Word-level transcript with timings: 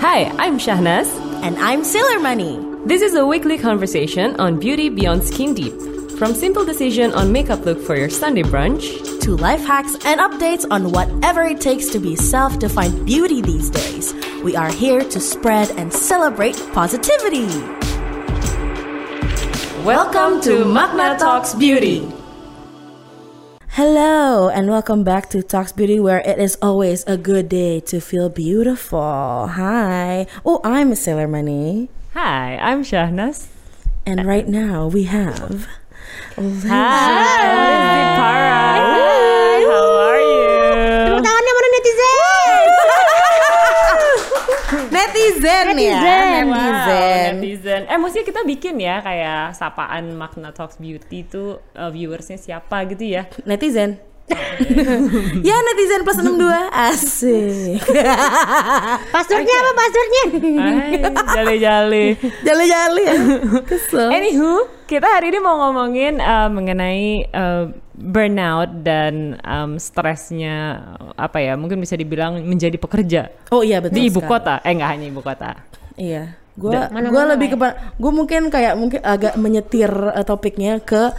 Hi, 0.00 0.32
I'm 0.38 0.58
Shahnaz. 0.58 1.08
And 1.42 1.58
I'm 1.58 1.84
Sailor 1.84 2.20
Money. 2.20 2.58
This 2.86 3.02
is 3.02 3.14
a 3.14 3.26
weekly 3.26 3.58
conversation 3.58 4.34
on 4.40 4.58
beauty 4.58 4.88
beyond 4.88 5.22
skin 5.22 5.52
deep. 5.52 5.78
From 6.18 6.32
simple 6.32 6.64
decision 6.64 7.12
on 7.12 7.32
makeup 7.32 7.66
look 7.66 7.78
for 7.82 7.96
your 7.96 8.08
Sunday 8.08 8.42
brunch 8.42 9.20
To 9.20 9.36
life 9.36 9.60
hacks 9.60 9.92
and 10.06 10.18
updates 10.18 10.66
on 10.70 10.90
whatever 10.90 11.42
it 11.42 11.60
takes 11.60 11.90
to 11.90 11.98
be 11.98 12.16
self 12.16 12.58
defined 12.58 13.04
beauty 13.04 13.42
these 13.42 13.68
days. 13.68 14.14
We 14.42 14.56
are 14.56 14.72
here 14.72 15.04
to 15.04 15.20
spread 15.20 15.70
and 15.72 15.92
celebrate 15.92 16.56
positivity. 16.72 17.46
Welcome 19.84 20.40
to 20.48 20.64
Magna 20.64 21.18
Talks 21.18 21.52
Beauty. 21.54 22.10
Hello, 23.74 24.48
and 24.48 24.68
welcome 24.68 25.04
back 25.04 25.30
to 25.30 25.44
Talks 25.44 25.70
Beauty, 25.70 26.00
where 26.00 26.18
it 26.26 26.40
is 26.40 26.58
always 26.60 27.04
a 27.06 27.16
good 27.16 27.48
day 27.48 27.78
to 27.86 28.00
feel 28.00 28.28
beautiful. 28.28 29.46
Hi. 29.46 30.26
Oh, 30.44 30.60
I'm 30.64 30.92
Sailor 30.96 31.28
Money. 31.28 31.88
Hi, 32.14 32.56
I'm 32.56 32.82
Shahnaz. 32.82 33.46
And 34.04 34.26
right 34.26 34.48
now 34.48 34.88
we 34.88 35.04
have. 35.04 35.68
Para. 36.34 36.66
Hi, 36.66 38.49
Netizen, 45.00 45.64
ya. 45.72 45.72
Netizen. 45.72 46.44
Wow, 46.44 46.56
Netizen. 46.60 47.32
netizen. 47.40 47.82
Eh, 47.88 47.98
mestinya 47.98 48.26
kita 48.28 48.40
bikin 48.44 48.74
ya 48.76 49.00
kayak 49.00 49.56
sapaan 49.56 50.12
Magna 50.14 50.52
Talks 50.52 50.76
Beauty 50.76 51.24
itu 51.24 51.56
uh, 51.56 51.90
viewersnya 51.90 52.36
siapa 52.36 52.84
gitu 52.84 53.08
ya? 53.08 53.24
Netizen. 53.48 54.10
ya 55.48 55.56
netizen 55.58 56.06
plus 56.06 56.22
62 56.22 56.46
Asik 56.70 57.82
Passwordnya 59.14 59.56
apa 59.58 59.72
passwordnya? 59.74 60.24
Hai, 60.62 60.90
jale-jale. 61.34 62.04
Jali-jali 62.46 63.02
ya 63.10 63.16
Kesel 63.66 64.06
Anywho, 64.06 64.70
kita 64.86 65.10
hari 65.10 65.34
ini 65.34 65.42
mau 65.42 65.58
ngomongin 65.58 66.22
uh, 66.22 66.46
mengenai 66.46 67.26
uh, 67.34 67.74
burnout 68.00 68.80
dan 68.80 69.36
um, 69.44 69.76
stresnya 69.76 70.80
apa 71.20 71.44
ya? 71.44 71.54
Mungkin 71.60 71.76
bisa 71.78 71.94
dibilang 71.94 72.40
menjadi 72.40 72.80
pekerja 72.80 73.28
Oh 73.52 73.60
iya 73.60 73.84
betul 73.84 74.00
di 74.00 74.08
ibu 74.08 74.24
sekali. 74.24 74.32
kota. 74.40 74.54
Eh 74.64 74.72
nggak 74.72 74.90
hanya 74.90 75.06
ibu 75.06 75.20
kota. 75.20 75.50
Iya 76.00 76.40
Gue 76.60 76.76
lah 76.76 77.36
lebih 77.36 77.52
ya. 77.52 77.56
ke 77.56 77.68
Gue 77.96 78.12
mungkin 78.12 78.52
kayak 78.52 78.74
mungkin 78.76 79.00
agak 79.00 79.38
menyetir 79.40 79.88
eh, 80.12 80.24
topiknya 80.26 80.82
ke 80.82 81.12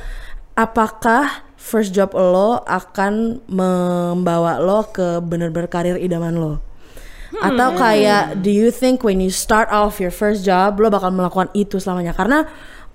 Apakah 0.51 1.47
first 1.55 1.95
job 1.95 2.11
lo 2.11 2.59
akan 2.67 3.39
membawa 3.47 4.59
lo 4.59 4.83
ke 4.91 5.23
bener-bener 5.23 5.71
karir 5.71 5.95
idaman 5.95 6.35
lo? 6.35 6.59
Atau 7.39 7.79
kayak 7.79 8.43
do 8.43 8.51
you 8.51 8.67
think 8.67 9.07
when 9.07 9.23
you 9.23 9.31
start 9.31 9.71
off 9.71 10.03
your 10.03 10.11
first 10.11 10.43
job 10.43 10.75
lo 10.83 10.91
bakal 10.91 11.07
melakukan 11.15 11.47
itu 11.55 11.79
selamanya? 11.79 12.11
Karena 12.11 12.43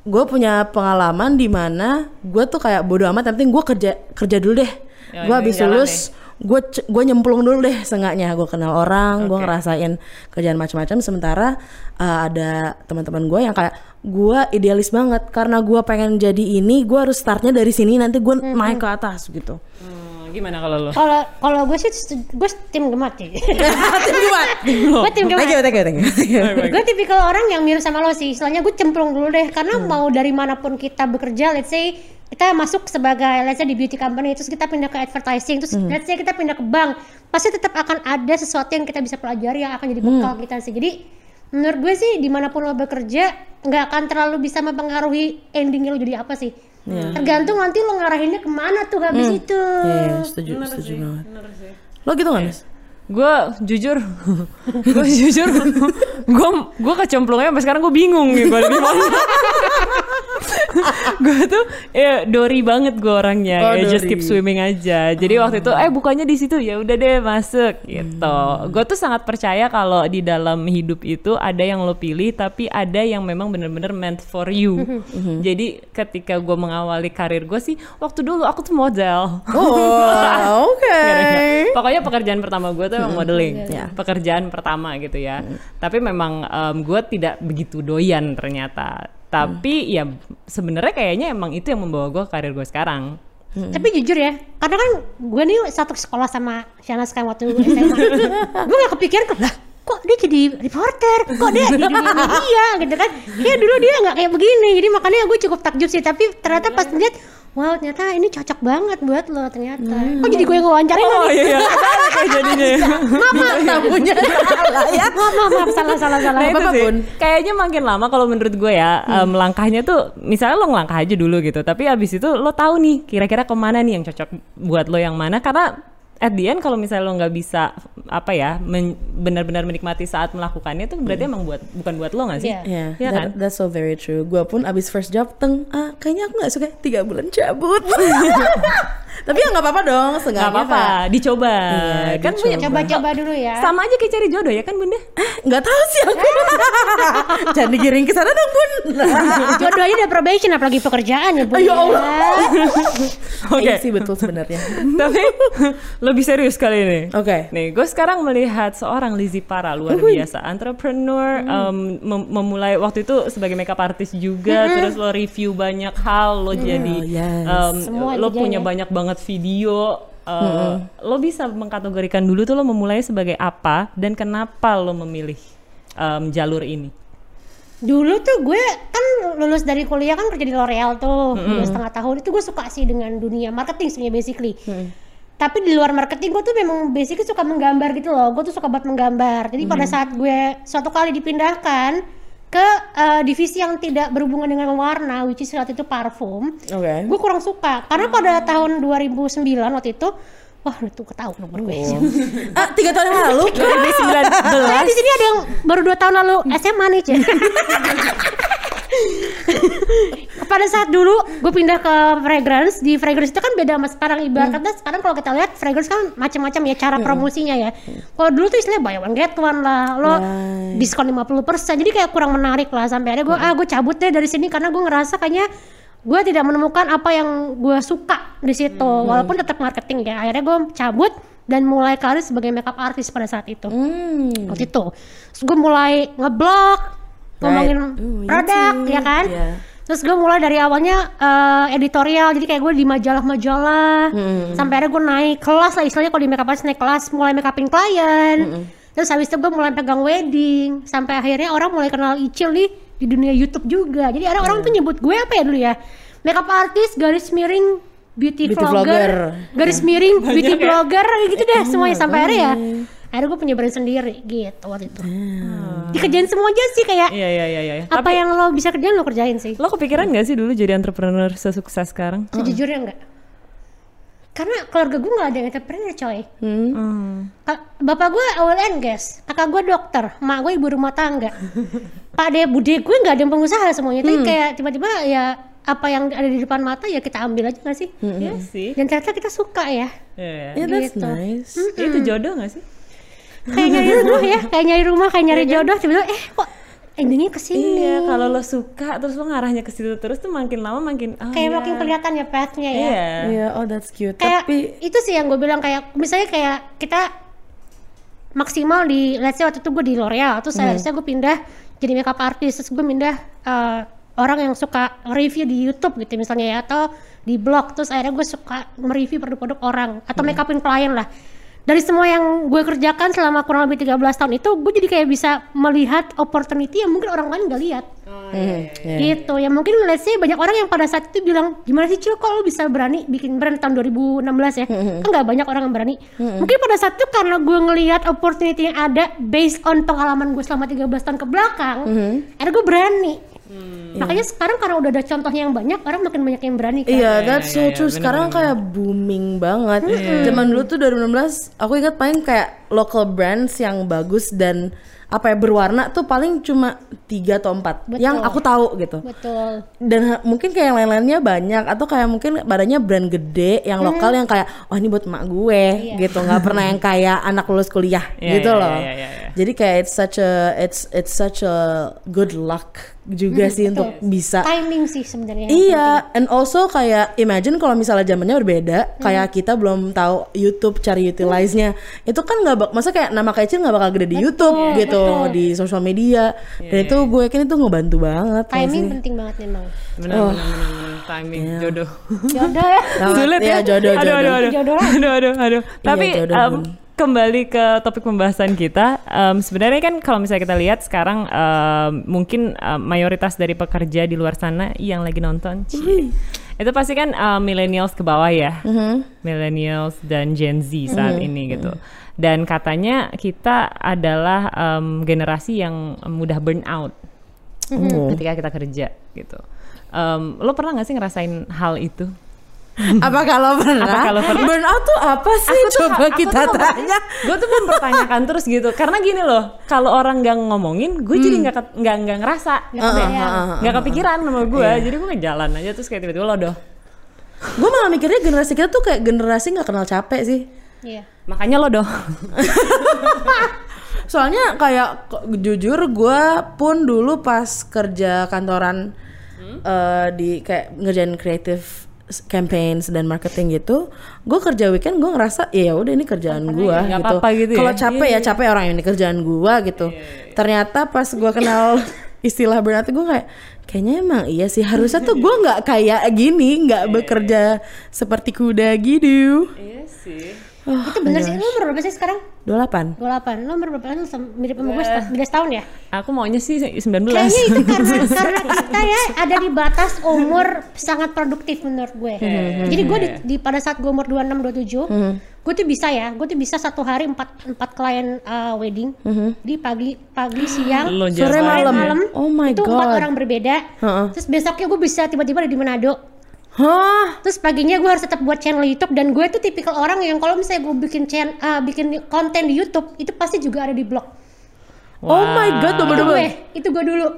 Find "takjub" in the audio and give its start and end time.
105.64-105.88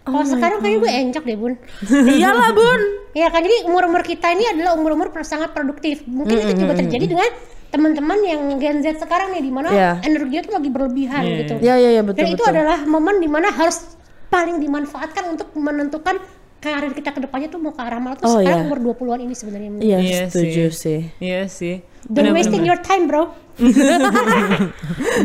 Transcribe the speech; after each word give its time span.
Kalau 0.00 0.26
sekarang 0.26 0.58
kayaknya 0.58 0.78
gue 0.82 0.92
encok 1.06 1.22
deh 1.22 1.36
bun. 1.38 1.54
Iyalah, 1.86 2.50
Bun. 2.50 2.82
Ya 3.10 3.26
kan 3.26 3.42
jadi 3.42 3.66
umur-umur 3.66 4.06
kita 4.06 4.30
ini 4.30 4.46
adalah 4.46 4.78
umur-umur 4.78 5.10
sangat 5.26 5.50
produktif. 5.50 6.06
Mungkin 6.06 6.46
itu 6.46 6.62
juga 6.62 6.78
terjadi 6.78 7.10
dengan 7.10 7.26
teman-teman 7.74 8.18
yang 8.22 8.42
Gen 8.62 8.86
Z 8.86 9.02
sekarang 9.02 9.34
nih 9.34 9.42
di 9.42 9.50
mana 9.50 9.66
Iya. 9.70 9.90
energinya 10.06 10.42
tuh 10.46 10.54
lagi 10.58 10.70
berlebihan 10.70 11.22
gitu. 11.26 11.54
Iya, 11.58 11.74
iya, 11.78 11.90
iya, 11.98 12.02
betul, 12.06 12.22
Dan 12.22 12.38
itu 12.38 12.42
betul. 12.42 12.54
adalah 12.54 12.78
momen 12.86 13.18
di 13.18 13.26
mana 13.26 13.50
harus 13.50 13.98
paling 14.30 14.62
dimanfaatkan 14.62 15.26
untuk 15.26 15.50
menentukan 15.58 16.22
karir 16.60 16.92
kita 16.92 17.10
ke 17.10 17.20
depannya 17.20 17.48
tuh 17.48 17.56
mau 17.56 17.72
ke 17.72 17.80
arah 17.80 17.96
mana 17.96 18.14
tuh 18.14 18.28
Oh, 18.28 18.36
sekarang 18.36 18.60
iya. 18.60 18.66
umur 18.68 18.78
20-an 18.92 19.20
ini 19.20 19.32
sebenarnya. 19.32 19.70
Iya, 19.80 19.98
Iya 19.98 20.20
setuju 20.28 20.64
sih. 20.70 21.00
Iya 21.16 21.48
sih. 21.48 21.80
Don't 22.04 22.30
wasting 22.30 22.62
your 22.62 22.78
time, 22.78 23.04
bro. 23.04 23.32
Bener 23.56 24.00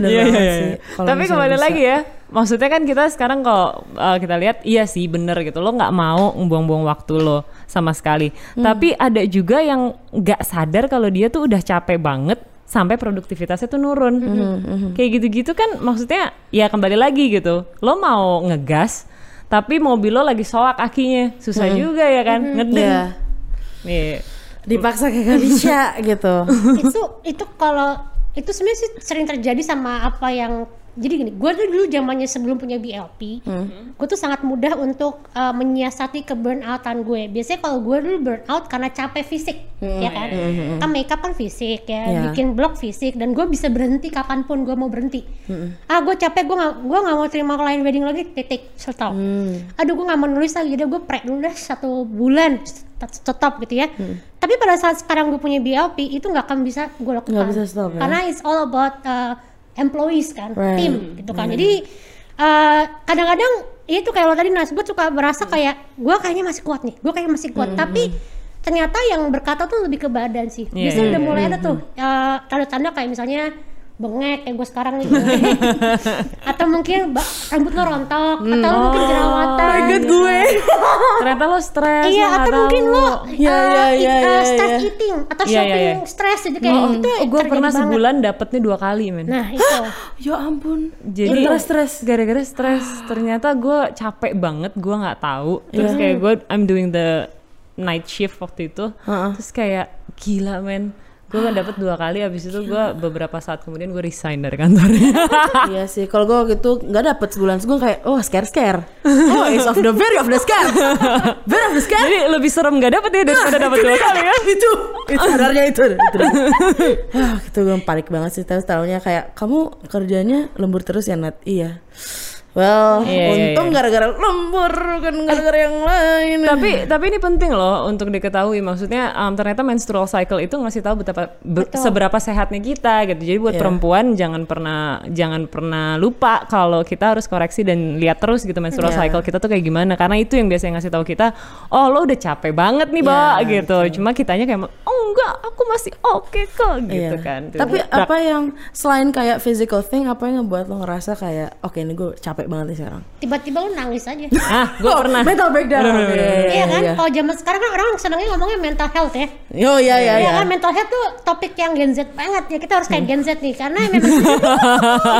Iya, 0.07 0.23
banget 0.23 0.39
iya, 0.39 0.53
sih. 0.53 0.67
iya. 0.67 0.75
Tapi 0.97 1.23
kembali 1.25 1.55
bisa. 1.55 1.63
lagi 1.63 1.81
ya, 1.81 1.97
maksudnya 2.27 2.67
kan 2.67 2.81
kita 2.83 3.03
sekarang 3.07 3.39
kalau 3.41 3.67
uh, 3.93 4.17
kita 4.17 4.35
lihat 4.35 4.57
iya 4.63 4.83
sih 4.83 5.05
bener 5.05 5.39
gitu, 5.39 5.59
lo 5.59 5.71
nggak 5.71 5.91
mau 5.91 6.31
buang-buang 6.35 6.83
waktu 6.83 7.15
lo 7.15 7.43
sama 7.65 7.91
sekali. 7.91 8.31
Hmm. 8.55 8.63
Tapi 8.65 8.91
ada 8.91 9.23
juga 9.23 9.59
yang 9.59 9.95
nggak 10.11 10.41
sadar 10.41 10.87
kalau 10.87 11.07
dia 11.07 11.27
tuh 11.27 11.47
udah 11.47 11.59
capek 11.59 11.95
banget 11.95 12.39
sampai 12.65 12.97
produktivitasnya 12.97 13.67
tuh 13.67 13.77
nurun. 13.77 14.15
Hmm, 14.17 14.91
Kayak 14.93 15.21
gitu-gitu 15.21 15.51
kan 15.53 15.79
maksudnya 15.79 16.33
ya 16.49 16.67
kembali 16.67 16.97
lagi 16.97 17.31
gitu. 17.31 17.63
Lo 17.79 17.95
mau 17.95 18.43
ngegas, 18.43 19.05
tapi 19.45 19.77
mobil 19.77 20.11
lo 20.13 20.25
lagi 20.25 20.43
soak 20.43 20.81
akinya, 20.81 21.37
susah 21.37 21.69
juga 21.73 22.05
ya 22.05 22.23
kan, 22.25 22.41
ngeden. 22.41 22.77
Iya. 22.81 23.01
Nih, 23.85 24.19
Dipaksa 24.65 25.13
kayak 25.13 25.25
gak 25.29 25.41
bisa 25.45 25.79
gitu. 26.09 26.35
itu 26.81 27.01
itu 27.21 27.45
kalau 27.55 28.01
itu 28.33 28.49
sebenarnya 28.49 28.79
sih 28.81 28.89
sering 28.99 29.25
terjadi 29.29 29.61
sama 29.61 30.09
apa 30.09 30.27
yang 30.33 30.65
jadi 30.95 31.13
gini, 31.19 31.31
gue 31.31 31.51
tuh 31.51 31.67
dulu 31.67 31.83
zamannya 31.85 32.23
sebelum 32.23 32.55
punya 32.55 32.79
BLP, 32.79 33.43
gue 33.91 34.07
tuh 34.07 34.15
sangat 34.15 34.41
mudah 34.41 34.75
untuk 34.75 35.27
uh, 35.31 35.51
menyiasati 35.51 36.23
ke 36.23 36.33
burnoutan 36.33 37.03
gue. 37.03 37.27
Biasanya 37.27 37.59
kalau 37.59 37.79
gue 37.79 37.97
dulu 37.99 38.17
burnout 38.23 38.65
karena 38.65 38.87
capek 38.87 39.21
fisik, 39.21 39.57
ya 39.79 40.07
kan? 40.07 40.27
Kan 40.79 40.89
makeup 40.89 41.19
kan 41.19 41.31
fisik 41.31 41.83
ya, 41.83 42.01
Iya. 42.05 42.21
bikin 42.31 42.55
blog 42.55 42.75
fisik, 42.75 43.19
dan 43.19 43.31
gue 43.31 43.43
bisa 43.45 43.67
berhenti 43.67 44.07
kapan 44.07 44.43
pun 44.43 44.63
gue 44.63 44.71
mau 44.71 44.87
berhenti. 44.87 45.27
Ah 45.85 45.99
gue 45.99 46.15
capek, 46.15 46.47
gue 46.47 46.55
gak, 46.55 46.73
gue 46.79 46.99
nggak 47.03 47.15
mau 47.15 47.27
terima 47.27 47.53
klien 47.55 47.81
wedding 47.83 48.05
lagi, 48.07 48.23
titik, 48.31 48.71
stop. 48.73 49.11
Aduh 49.75 49.93
gue 49.93 50.05
nggak 50.07 50.19
mau 50.19 50.31
nulis 50.31 50.55
lagi, 50.55 50.73
jadi 50.73 50.87
gue 50.87 51.01
prek 51.03 51.27
dulu 51.27 51.43
deh 51.43 51.51
satu 51.51 52.07
bulan, 52.07 52.63
stop 53.03 53.59
gitu 53.59 53.83
ya. 53.83 53.91
Tapi 54.39 54.53
pada 54.55 54.77
saat 54.77 54.95
sekarang 54.95 55.27
gue 55.27 55.41
punya 55.41 55.59
BLP 55.59 56.07
itu 56.13 56.23
nggak 56.23 56.45
akan 56.45 56.63
bisa 56.63 56.87
gue 56.95 57.11
lakukan. 57.11 57.35
Nggak 57.35 57.49
bisa 57.51 57.63
stop, 57.65 57.91
ya? 57.91 57.99
Karena 57.99 58.19
it's 58.29 58.39
all 58.45 58.63
about 58.63 59.01
uh, 59.03 59.33
employees 59.75 60.31
kan, 60.31 60.55
Right. 60.55 60.79
tim 60.79 60.93
gitu 61.19 61.31
kan. 61.35 61.47
Jadi 61.51 61.83
uh, 62.39 62.83
kadang-kadang 63.03 63.53
itu 63.85 64.09
kayak 64.09 64.25
lo 64.25 64.33
tadi 64.33 64.49
Nas, 64.49 64.73
gue 64.73 64.81
suka 64.81 65.13
berasa 65.13 65.45
kayak 65.45 65.95
gue 65.99 66.15
kayaknya 66.17 66.43
masih 66.47 66.63
kuat 66.65 66.81
nih, 66.81 66.95
gue 66.97 67.11
kayaknya 67.11 67.33
masih 67.37 67.49
kuat. 67.53 67.69
Tapi 67.77 68.09
ternyata 68.65 68.97
yang 69.13 69.29
berkata 69.29 69.69
tuh 69.69 69.85
lebih 69.85 70.05
ke 70.05 70.09
badan 70.09 70.49
sih. 70.49 70.65
Iya, 70.73 70.89
Biasanya 70.89 71.05
iya, 71.05 71.11
udah 71.13 71.21
mulai 71.21 71.43
ada 71.45 71.57
tuh 71.61 71.75
uh, 71.77 72.37
tanda-tanda 72.49 72.89
kayak 72.97 73.09
misalnya 73.13 73.53
bengek 73.95 74.43
kayak 74.43 74.55
gue 74.55 74.67
sekarang 74.67 74.93
nih 74.97 75.07
atau 76.51 76.65
mungkin 76.67 77.15
rambut 77.47 77.71
lo 77.71 77.83
rontok 77.85 78.37
atau 78.43 78.71
mungkin 78.77 79.01
jerawatan 79.05 79.55
Oh 79.55 79.71
my 79.71 79.81
god, 79.87 80.03
gue. 80.05 80.39
ternyata 81.15 81.43
lo 81.45 81.59
stres. 81.59 82.03
Iya, 82.05 82.27
lo 82.27 82.35
atau 82.37 82.59
mungkin 82.61 82.83
lo 82.85 82.99
uh, 82.99 83.15
iya, 83.31 83.55
eat- 83.55 83.95
iya, 83.97 84.13
uh, 84.17 84.43
stress 84.43 84.67
iya. 84.69 84.79
eating 84.83 85.15
atau 85.25 85.43
iya, 85.45 85.53
shopping 85.55 85.79
iya. 85.95 85.95
stress 86.05 86.39
jadi 86.43 86.57
kayak 86.59 86.75
Oh, 86.75 86.89
itu 86.89 87.07
gue 87.07 87.15
terjadi 87.15 87.47
pernah 87.47 87.61
banget. 87.65 87.81
sebulan 87.81 88.15
dapetnya 88.21 88.59
dua 88.61 88.77
kali 88.77 89.05
men. 89.09 89.25
Nah 89.25 89.47
itu 89.49 89.77
Ya 90.25 90.35
ampun. 90.37 90.79
Jadi 91.01 91.29
Gara-gara 91.31 91.57
stres. 91.57 91.91
gara-gara 92.01 92.41
stres 92.43 92.83
ternyata 93.09 93.47
gue 93.53 93.79
capek 93.93 94.33
banget 94.35 94.75
gue 94.75 94.95
nggak 94.97 95.19
tahu 95.19 95.63
terus 95.69 95.91
Iya. 95.91 95.97
kayak 95.97 96.15
gue 96.19 96.33
I'm 96.47 96.63
doing 96.65 96.91
the 96.91 97.31
night 97.75 98.05
shift 98.05 98.39
waktu 98.39 98.67
itu 98.67 98.91
Heeh. 99.03 99.29
terus 99.33 99.51
kayak 99.51 99.87
gila 100.15 100.59
men 100.59 100.91
gue 101.35 101.41
gak 101.51 101.57
dapet 101.59 101.75
dua 101.75 101.99
kali 101.99 102.23
abis 102.23 102.47
itu 102.47 102.63
gue 102.63 102.83
beberapa 102.95 103.35
saat 103.43 103.67
kemudian 103.67 103.91
gue 103.91 103.99
resign 103.99 104.39
dari 104.39 104.55
kantornya 104.55 105.11
iya 105.75 105.83
sih. 105.91 106.07
Kalau 106.07 106.23
gue 106.23 106.37
waktu 106.37 106.55
itu 106.63 106.71
nggak 106.79 107.03
dapet 107.11 107.27
sebulan, 107.35 107.59
gue 107.59 107.79
kayak, 107.81 107.99
oh 108.07 108.19
scare 108.23 108.47
scare. 108.47 108.79
Oh, 109.03 109.45
it's 109.51 109.67
of 109.67 109.75
the 109.75 109.91
very 109.91 110.15
of 110.15 110.31
the 110.31 110.39
scare. 110.39 110.69
Very 111.43 111.65
of 111.67 111.73
the 111.75 111.83
scare. 111.83 112.07
jadi 112.07 112.31
lebih 112.31 112.47
serem 112.47 112.79
gak 112.79 112.93
dapet 112.95 113.11
ya 113.11 113.23
daripada 113.27 113.57
dapet 113.59 113.77
dua 113.83 113.97
kali 113.99 114.21
ya 114.23 114.35
itu 114.47 114.71
itu 115.05 115.25
sebenarnya 115.25 115.63
itu, 115.67 115.81
itu. 115.91 116.17
ah 117.19 117.35
itu 117.41 117.59
gue 117.59 117.77
panik 117.83 118.07
banget 118.07 118.31
sih 118.39 118.43
terus 118.47 118.65
tahunya 118.65 119.03
kayak 119.03 119.35
kamu 119.35 119.73
kerjanya 119.91 120.49
lembur 120.55 120.81
terus 120.81 121.09
ya 121.09 121.19
Nat 121.19 121.41
iya 121.43 121.83
well 122.55 123.03
Iya, 123.03 123.11
iya, 123.11 123.29
untung 123.51 123.67
iya. 123.69 123.75
gara-gara 123.75 124.07
lembur 124.09 124.73
kan 125.03 125.15
gara-gara 125.21 125.57
yang 125.59 125.77
lain. 125.77 126.37
tapi 126.41 126.69
tapi 126.87 127.03
ini 127.05 127.19
penting 127.19 127.51
loh 127.51 127.85
untuk 127.85 128.07
diketahui. 128.07 128.59
Maksudnya 128.59 129.11
um, 129.13 129.35
ternyata 129.35 129.61
menstrual 129.61 130.07
cycle 130.07 130.39
itu 130.39 130.55
ngasih 130.55 130.79
tahu 130.79 131.03
betapa 131.03 131.35
be- 131.37 131.67
seberapa 131.75 132.15
sehatnya 132.15 132.57
kita 132.57 133.05
gitu. 133.05 133.21
Jadi 133.21 133.37
buat 133.37 133.53
Iya. 133.53 133.61
perempuan 133.61 134.05
jangan 134.15 134.41
pernah 134.43 134.79
jangan 135.05 135.45
pernah 135.45 135.95
lupa 135.95 136.47
kalau 136.47 136.81
kita 136.81 137.13
harus 137.13 137.27
koreksi 137.27 137.61
dan 137.61 137.99
lihat 137.99 138.17
terus 138.17 138.41
gitu 138.41 138.57
menstrual 138.57 138.89
Iya. 138.89 139.03
cycle 139.03 139.21
kita 139.21 139.37
tuh 139.37 139.51
kayak 139.51 139.61
gimana. 139.61 139.93
Karena 139.93 140.15
itu 140.15 140.33
yang 140.33 140.47
biasanya 140.47 140.79
ngasih 140.79 140.89
tahu 140.89 141.03
kita 141.03 141.35
oh 141.69 141.85
lo 141.87 142.07
udah 142.07 142.17
capek 142.17 142.51
banget 142.51 142.87
nih 142.89 143.03
Iya, 143.03 143.11
mbak 143.11 143.35
gitu. 143.51 143.77
cuma 143.93 144.09
kitanya 144.11 144.45
kayak 144.45 144.59
oh 144.65 144.94
enggak 145.15 145.33
aku 145.41 145.61
masih 145.65 145.91
oke 146.03 146.41
kok 146.49 146.75
gitu 146.83 147.15
Iya. 147.15 147.19
kan 147.19 147.41
Tuh. 147.47 147.57
tapi 147.57 147.79
apa 147.81 148.15
yang 148.17 148.43
selain 148.71 149.09
kayak 149.09 149.39
physical 149.39 149.79
thing 149.79 150.05
apa 150.05 150.27
yang 150.27 150.43
ngebuat 150.43 150.67
lo 150.67 150.83
ngerasa 150.83 151.15
kayak 151.15 151.55
oke 151.61 151.77
ini 151.77 151.93
gue 151.93 152.11
capek 152.15 152.45
banget 152.45 152.65
nih 152.67 152.77
sekarang 152.77 153.01
tiba-tiba 153.17 153.57
lu 153.59 153.71
nangis 153.71 154.03
aja 154.03 154.27
ah 154.45 154.67
gue 154.75 154.85
Oh, 154.85 154.99
pernah 155.01 155.21
mental 155.21 155.49
breakdown 155.49 155.83
bener, 155.85 156.05
bener. 156.05 156.45
Iya 156.49 156.65
kan, 156.65 156.81
kalau 156.93 157.09
zaman 157.09 157.33
sekarang 157.33 157.59
kan 157.59 157.71
orang 157.73 157.87
senangnya 157.95 158.27
ngomongnya 158.29 158.59
mental 158.59 158.89
health 158.89 159.11
ya. 159.13 159.27
oh 159.63 159.77
iya 159.77 159.95
iya 159.97 160.13
Iya 160.15 160.15
iya 160.21 160.31
kan, 160.33 160.45
mental 160.45 160.71
health 160.71 160.89
tuh 160.89 161.05
topik 161.21 161.55
yang 161.55 161.71
Gen 161.73 161.91
Z 161.91 162.11
banget 162.11 162.43
ya. 162.45 162.57
Kita 162.57 162.73
harus 162.75 162.87
kayak 162.87 163.05
Gen 163.05 163.21
Z 163.21 163.39
nih, 163.39 163.53
karena 163.53 163.79
memang 163.93 164.11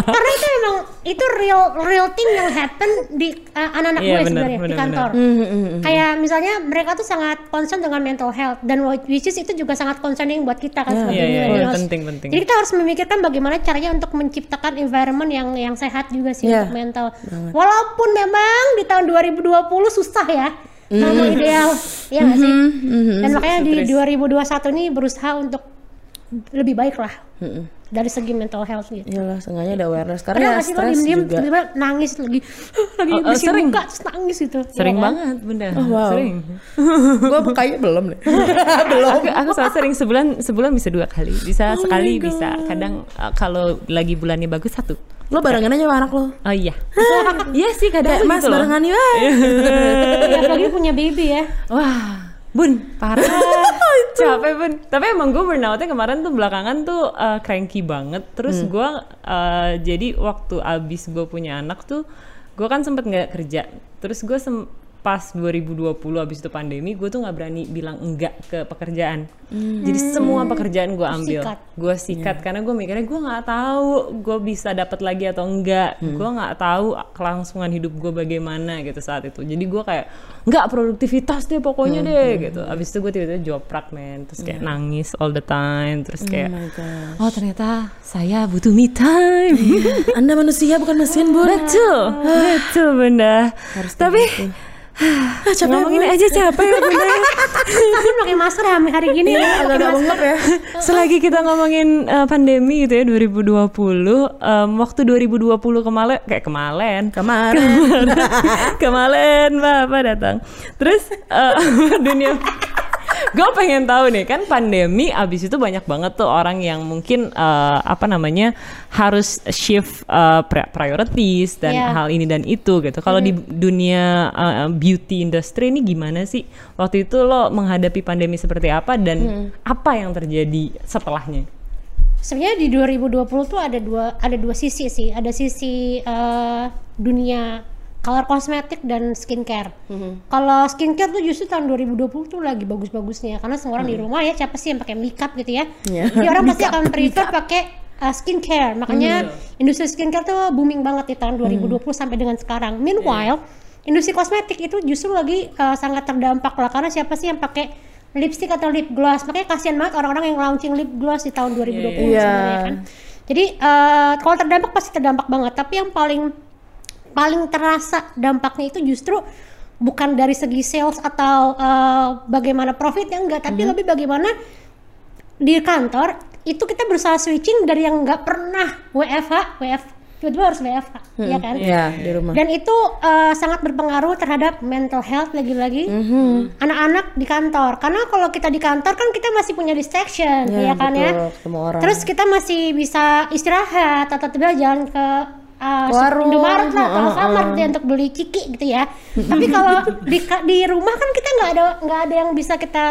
karena 0.06 0.30
itu 0.32 0.48
memang 0.50 0.75
itu 1.04 1.24
real 1.38 1.62
real 1.80 2.08
thing 2.12 2.30
yang 2.32 2.50
happen 2.50 2.90
di 3.12 3.30
uh, 3.52 3.70
anak-anak 3.72 4.02
Iya, 4.02 4.10
gue 4.10 4.18
bener, 4.18 4.28
sebenarnya 4.28 4.58
di 4.58 4.64
bener, 4.64 4.78
kantor. 4.78 5.10
Hmm, 5.14 5.70
Kayak 5.80 6.10
misalnya 6.18 6.54
mereka 6.60 6.90
tuh 6.96 7.06
sangat 7.06 7.38
concern 7.48 7.80
dengan 7.80 8.02
mental 8.02 8.32
health 8.32 8.60
dan 8.62 8.82
which 9.06 9.24
is 9.24 9.38
itu 9.38 9.54
juga 9.54 9.74
sangat 9.74 9.85
concerning 9.94 10.42
buat 10.42 10.58
kita 10.58 10.82
kan 10.82 10.94
sebagai 10.96 11.13
Iya, 11.13 11.25
iya, 11.25 11.30
iya, 11.30 11.44
millennials. 11.46 11.75
penting, 11.77 12.01
penting. 12.04 12.30
Jadi 12.34 12.42
kita 12.42 12.54
harus 12.56 12.72
memikirkan 12.74 13.18
bagaimana 13.22 13.56
caranya 13.60 13.89
untuk 13.94 14.12
menciptakan 14.12 14.74
environment 14.80 15.30
yang 15.30 15.48
yang 15.54 15.75
sehat 15.75 16.10
juga 16.10 16.34
sih 16.34 16.50
Iya, 16.50 16.65
untuk 16.65 16.74
mental. 16.74 17.06
Walaupun 17.51 18.10
memang 18.12 18.63
di 18.80 18.84
tahun 18.84 19.06
2020 19.06 19.46
susah 19.92 20.25
ya. 20.25 20.50
Nama 20.86 21.22
ideal, 21.27 21.70
ya 22.08 22.22
nggak 22.24 22.38
sih? 22.38 22.54
Dan 23.20 23.30
makanya 23.34 23.60
di 23.62 23.74
2021 23.84 24.70
ini 24.72 24.84
berusaha 24.89 25.34
untuk 25.36 25.75
lebih 26.51 26.74
baik 26.74 26.98
lah 26.98 27.13
dari 27.86 28.10
segi 28.10 28.34
mental 28.34 28.65
health 28.65 28.89
gitu. 28.89 29.05
Iyalah, 29.05 29.38
seenggaknya 29.38 29.74
ada 29.77 29.86
awareness 29.86 30.25
Pernah 30.25 30.36
karena 30.36 30.50
ya 30.51 30.65
sih 30.65 30.74
lo 30.74 30.82
stres 30.82 30.89
diem-diem 30.98 31.20
juga. 31.22 31.29
tiba-tiba 31.38 31.60
nangis 31.77 32.12
lagi, 32.17 32.39
lagi 33.00 33.12
Oh, 33.13 33.22
oh, 33.22 33.36
sering. 33.38 33.67
muka 33.70 33.82
terus 33.86 34.01
nangis 34.03 34.38
gitu. 34.41 34.60
sering 34.74 34.96
Iya 34.96 35.03
kan? 35.03 35.13
banget 35.13 35.38
bunda 35.39 35.67
Oh, 35.70 35.86
wow. 35.86 36.10
sering 36.10 36.36
gue 37.29 37.53
kayaknya 37.53 37.79
belum 37.79 38.03
deh. 38.10 38.20
belum. 38.89 39.10
aku 39.13 39.25
aku 39.29 39.50
sangat 39.53 39.74
sering 39.75 39.94
sebulan 39.94 40.25
sebulan 40.41 40.72
bisa 40.74 40.89
dua 40.89 41.05
kali 41.05 41.36
bisa 41.38 41.63
Oh 41.72 41.79
sekali 41.79 42.17
bisa 42.17 42.58
kadang 42.65 42.94
uh, 43.15 43.32
kalau 43.32 43.77
lagi 43.86 44.17
bulannya 44.17 44.50
bagus 44.50 44.74
satu 44.74 44.98
Lo 45.27 45.41
barengan 45.41 45.70
aja 45.72 45.86
sama 45.86 45.96
anak 46.00 46.12
lo. 46.12 46.25
oh 46.29 46.53
iya 46.53 46.74
iya 47.51 47.70
sih 47.72 47.89
kadang 47.89 48.13
Kayak 48.13 48.22
tuh 48.22 48.29
mas 48.29 48.41
gitu 48.41 48.50
barengan 48.51 48.82
yuk. 48.84 48.94
ah." 48.94 49.17
Iya, 50.25 50.38
apalagi 50.41 50.67
punya 50.70 50.91
baby 50.91 51.25
ya. 51.32 51.44
wah 51.67 52.25
bun 52.55 52.95
parah. 52.95 53.19
Capek 54.15 54.53
bun. 54.55 54.74
Tapi 54.88 55.05
emang 55.12 55.29
gue 55.29 55.43
burnoutnya 55.43 55.85
kemarin 55.85 56.24
tuh 56.24 56.31
belakangan 56.31 56.77
tuh 56.81 57.12
uh, 57.12 57.43
cranky 57.43 57.83
banget. 57.83 58.24
Terus 58.31 58.63
Hmm. 58.63 58.71
gue 58.71 58.89
uh, 59.27 59.71
jadi 59.77 60.15
waktu 60.15 60.55
abis 60.57 61.12
gue 61.12 61.27
punya 61.27 61.59
anak 61.59 61.83
tuh 61.83 62.07
gue 62.55 62.67
kan 62.67 62.81
sempet 62.81 63.03
nggak 63.03 63.35
kerja. 63.35 63.67
Terus 64.00 64.24
gue 64.24 64.39
sem- 64.39 64.71
pas 65.05 65.21
2020 65.38 65.93
abis 66.17 66.41
itu 66.41 66.50
pandemi 66.50 66.97
gue 66.97 67.13
tuh 67.13 67.21
nggak 67.21 67.35
berani 67.38 67.69
bilang 67.69 68.01
enggak 68.01 68.41
ke 68.50 68.65
pekerjaan. 68.65 69.29
Jadi 69.53 70.00
semua 70.01 70.41
pekerjaan 70.50 70.97
gue 70.97 71.05
ambil. 71.05 71.45
Sikat. 71.45 71.59
gue 71.77 71.95
sikat 72.01 72.38
karena 72.41 72.65
gue 72.65 72.74
mikirnya 72.74 73.05
gue 73.05 73.19
nggak 73.21 73.45
tahu 73.45 74.17
gue 74.25 74.38
bisa 74.41 74.74
dapat 74.74 75.05
lagi 75.05 75.29
atau 75.29 75.45
enggak. 75.45 76.01
Gue 76.01 76.25
nggak 76.25 76.57
tahu 76.57 76.97
kelangsungan 77.13 77.69
hidup 77.69 77.93
gue 77.93 78.09
bagaimana 78.09 78.81
gitu 78.81 78.97
saat 78.97 79.29
itu. 79.29 79.45
Jadi 79.45 79.63
gue 79.69 79.83
kayak 79.85 80.05
nggak 80.50 80.65
produktivitas 80.74 81.45
deh 81.45 81.62
pokoknya 81.62 82.01
deh 82.01 82.29
gitu. 82.50 82.65
abis 82.65 82.89
itu 82.89 82.97
gue 83.05 83.12
tiba-tiba 83.13 83.41
joprak 83.45 83.93
men. 83.93 84.25
Terus 84.25 84.41
kayak 84.41 84.65
nangis 84.65 85.13
all 85.21 85.29
the 85.29 85.45
time. 85.45 86.01
Terus 86.01 86.25
kayak 86.25 86.50
my 86.50 86.65
gosh. 86.74 87.21
oh 87.21 87.29
ternyata 87.29 87.93
saya 88.01 88.50
butuh 88.50 88.74
me 88.74 88.89
time. 88.89 89.53
Anda 90.17 90.33
manusia 90.33 90.81
bukan 90.81 90.97
mesin 90.97 91.29
bun. 91.29 91.45
betul. 91.45 91.97
Betul 92.25 92.88
bunda. 92.97 93.53
Harus 93.77 93.93
tapi. 93.93 94.25
Ah, 94.96 95.52
capek 95.52 95.68
Ngomongin 95.68 96.08
aja 96.08 96.28
capek 96.32 96.66
ya 96.72 96.80
bunda. 96.80 97.06
Tapi 97.68 98.10
pakai 98.24 98.36
masker 98.40 98.64
sampai 98.64 98.92
hari 98.96 99.08
gini 99.12 99.36
ya. 99.36 99.68
agak-agak 99.68 99.92
bengkak 99.92 100.20
ya. 100.24 100.36
Selagi 100.80 101.18
kita 101.20 101.44
ngomongin 101.44 102.08
uh, 102.08 102.24
pandemi 102.25 102.88
gitu 102.88 102.96
ya 102.96 103.04
2020, 103.04 103.75
um, 104.40 104.70
waktu 104.80 105.00
2020 105.04 105.60
kemarin 105.84 106.20
kayak 106.24 106.44
kemarin, 106.48 107.04
Kemarin. 107.12 108.08
kemarin 108.80 109.52
bapak 109.60 110.02
datang. 110.16 110.36
Terus 110.80 111.04
uh, 111.28 111.60
dunia 112.06 112.40
gue 113.32 113.50
pengen 113.53 113.84
tahu 113.84 114.12
nih 114.12 114.24
kan 114.24 114.46
pandemi 114.46 115.10
abis 115.10 115.48
itu 115.48 115.55
banyak 115.55 115.82
banget 115.84 116.13
tuh 116.13 116.27
orang 116.27 116.60
yang 116.60 116.84
mungkin 116.84 117.32
uh, 117.32 117.79
apa 117.82 118.05
namanya 118.05 118.53
harus 118.91 119.41
shift 119.50 120.05
uh, 120.05 120.46
pri- 120.46 120.70
priorities 120.70 121.58
dan 121.58 121.74
Iya. 121.74 121.88
hal 121.91 122.08
ini 122.08 122.24
dan 122.24 122.44
itu 122.44 122.79
gitu. 122.79 123.00
Kalau 123.00 123.17
di 123.17 123.34
dunia 123.34 124.29
uh, 124.29 124.67
beauty 124.70 125.20
industry 125.20 125.72
ini 125.72 125.82
gimana 125.82 126.24
sih? 126.24 126.46
Waktu 126.75 127.03
itu 127.03 127.20
lo 127.22 127.50
menghadapi 127.50 128.00
pandemi 128.00 128.36
seperti 128.36 128.70
apa 128.70 128.96
dan 128.96 129.50
apa 129.62 129.91
yang 129.96 130.12
terjadi 130.12 130.72
setelahnya? 130.84 131.44
Sebenarnya 132.20 132.58
di 132.58 132.67
2020 132.74 133.22
tuh 133.46 133.60
ada 133.62 133.77
dua 133.77 134.17
ada 134.17 134.34
dua 134.34 134.55
sisi 134.55 134.89
sih. 134.89 135.13
Ada 135.13 135.29
sisi 135.29 136.00
eh, 136.00 136.63
dunia 136.98 137.62
color 138.05 138.29
kosmetik 138.29 138.85
dan 138.85 139.17
skincare. 139.17 139.74
Kalau 140.29 140.69
skincare 140.69 141.09
tuh 141.09 141.25
justru 141.25 141.50
tahun 141.50 141.65
2020 141.65 142.05
tuh 142.29 142.38
lagi 142.38 142.62
bagus-bagusnya 142.62 143.41
karena 143.41 143.57
semua 143.57 143.81
orang 143.81 143.89
di 143.89 143.97
rumah 143.97 144.21
ya 144.21 144.38
siapa 144.38 144.53
sih 144.62 144.69
yang 144.69 144.77
pakai 144.77 144.93
makeup 144.93 145.33
gitu 145.33 145.57
ya. 145.57 145.65
Iya. 145.89 146.13
Jadi 146.13 146.27
orang 146.29 146.45
pasti 146.53 146.63
akan 146.69 146.83
prefer 146.93 147.25
pakai 147.33 147.62
uh, 148.05 148.13
skincare. 148.13 148.77
Makanya 148.77 149.33
industri 149.57 149.89
skincare 149.89 150.21
tuh 150.21 150.53
booming 150.53 150.85
banget 150.85 151.12
di 151.12 151.15
tahun 151.17 151.41
2020 151.41 151.81
sampai 151.89 152.13
dengan 152.21 152.38
sekarang. 152.38 152.77
Meanwhile, 152.77 153.41
industri 153.89 154.13
kosmetik 154.13 154.62
itu 154.62 154.77
justru 154.85 155.09
lagi 155.09 155.50
uh, 155.57 155.74
sangat 155.74 156.05
terdampak 156.05 156.53
lah 156.53 156.69
karena 156.69 156.93
siapa 156.93 157.17
sih 157.17 157.33
yang 157.33 157.41
pakai 157.41 157.74
lipstick 158.13 158.53
atau 158.53 158.69
lip 158.69 158.93
gloss. 158.93 159.25
Makanya 159.25 159.57
kasihan 159.57 159.75
banget 159.81 159.97
orang-orang 159.97 160.29
yang 160.29 160.38
launching 160.38 160.77
lip 160.77 160.93
gloss 161.01 161.25
di 161.25 161.33
tahun 161.33 161.57
2020 161.57 162.13
Iya. 162.13 162.21
sebenarnya 162.21 162.59
kan. 162.62 162.75
Jadi 163.25 163.57
uh, 163.57 164.13
kalau 164.21 164.35
terdampak 164.38 164.71
pasti 164.77 164.93
terdampak 164.93 165.25
banget, 165.25 165.57
tapi 165.57 165.81
yang 165.81 165.89
paling 165.89 166.45
paling 167.15 167.48
terasa 167.48 168.12
dampaknya 168.13 168.75
itu 168.75 168.79
justru 168.84 169.17
bukan 169.75 170.15
dari 170.15 170.36
segi 170.36 170.62
sales 170.62 171.00
atau 171.00 171.55
uh, 171.55 172.27
bagaimana 172.27 172.75
profitnya 172.75 173.19
enggak, 173.19 173.48
tapi 173.48 173.63
lebih 173.63 173.88
bagaimana 173.88 174.27
di 175.36 175.60
kantor 175.60 176.15
itu 176.45 176.62
kita 176.62 176.86
berusaha 176.86 177.17
switching 177.17 177.65
dari 177.65 177.84
yang 177.84 178.03
nggak 178.03 178.22
pernah 178.24 178.67
WFH, 178.93 179.60
WF 179.60 179.84
tiba-tiba 180.15 180.48
harus 180.48 180.62
WFH, 180.63 180.95
ya 181.22 181.38
kan? 181.38 181.53
Iya, 181.60 181.84
di 181.91 182.10
rumah. 182.15 182.34
Dan 182.34 182.48
itu 182.50 182.72
uh, 183.03 183.36
sangat 183.36 183.60
berpengaruh 183.62 184.15
terhadap 184.15 184.63
mental 184.63 185.03
health 185.03 185.36
lagi-lagi 185.36 185.86
Mhm. 185.86 186.55
anak-anak 186.55 187.05
di 187.13 187.25
kantor. 187.27 187.77
Karena 187.77 188.01
kalau 188.07 188.31
kita 188.31 188.48
di 188.48 188.57
kantor 188.57 188.95
kan 188.95 189.10
kita 189.12 189.27
masih 189.36 189.53
punya 189.53 189.75
distraction, 189.75 190.48
Iya, 190.48 190.72
ya 190.72 190.74
kan 190.74 190.91
ya. 190.95 191.12
betul, 191.12 191.29
ketemu 191.36 191.57
orang. 191.60 191.81
Terus 191.84 192.00
kita 192.07 192.24
masih 192.25 192.62
bisa 192.72 193.27
istirahat 193.29 194.07
atau 194.07 194.27
tiba 194.31 194.55
jalan 194.55 194.88
ke 194.88 195.05
uh, 195.57 195.88
Warung. 195.89 196.29
Indomaret 196.29 196.71
lah 196.71 196.85
atau 196.85 196.95
Heeh, 196.95 197.09
Alfamart 197.09 197.47
gitu 197.47 197.59
ya, 197.59 197.67
untuk 197.69 197.85
beli 197.85 198.07
ciki 198.09 198.41
gitu 198.53 198.65
ya. 198.65 198.83
Tapi 199.13 199.45
kalau 199.47 199.74
di 200.03 200.19
di 200.21 200.57
rumah 200.65 200.93
kan 200.93 201.09
kita 201.12 201.29
nggak 201.31 201.50
ada 201.51 201.63
nggak 201.81 202.00
ada 202.05 202.15
yang 202.15 202.29
bisa 202.31 202.53
kita 202.55 202.85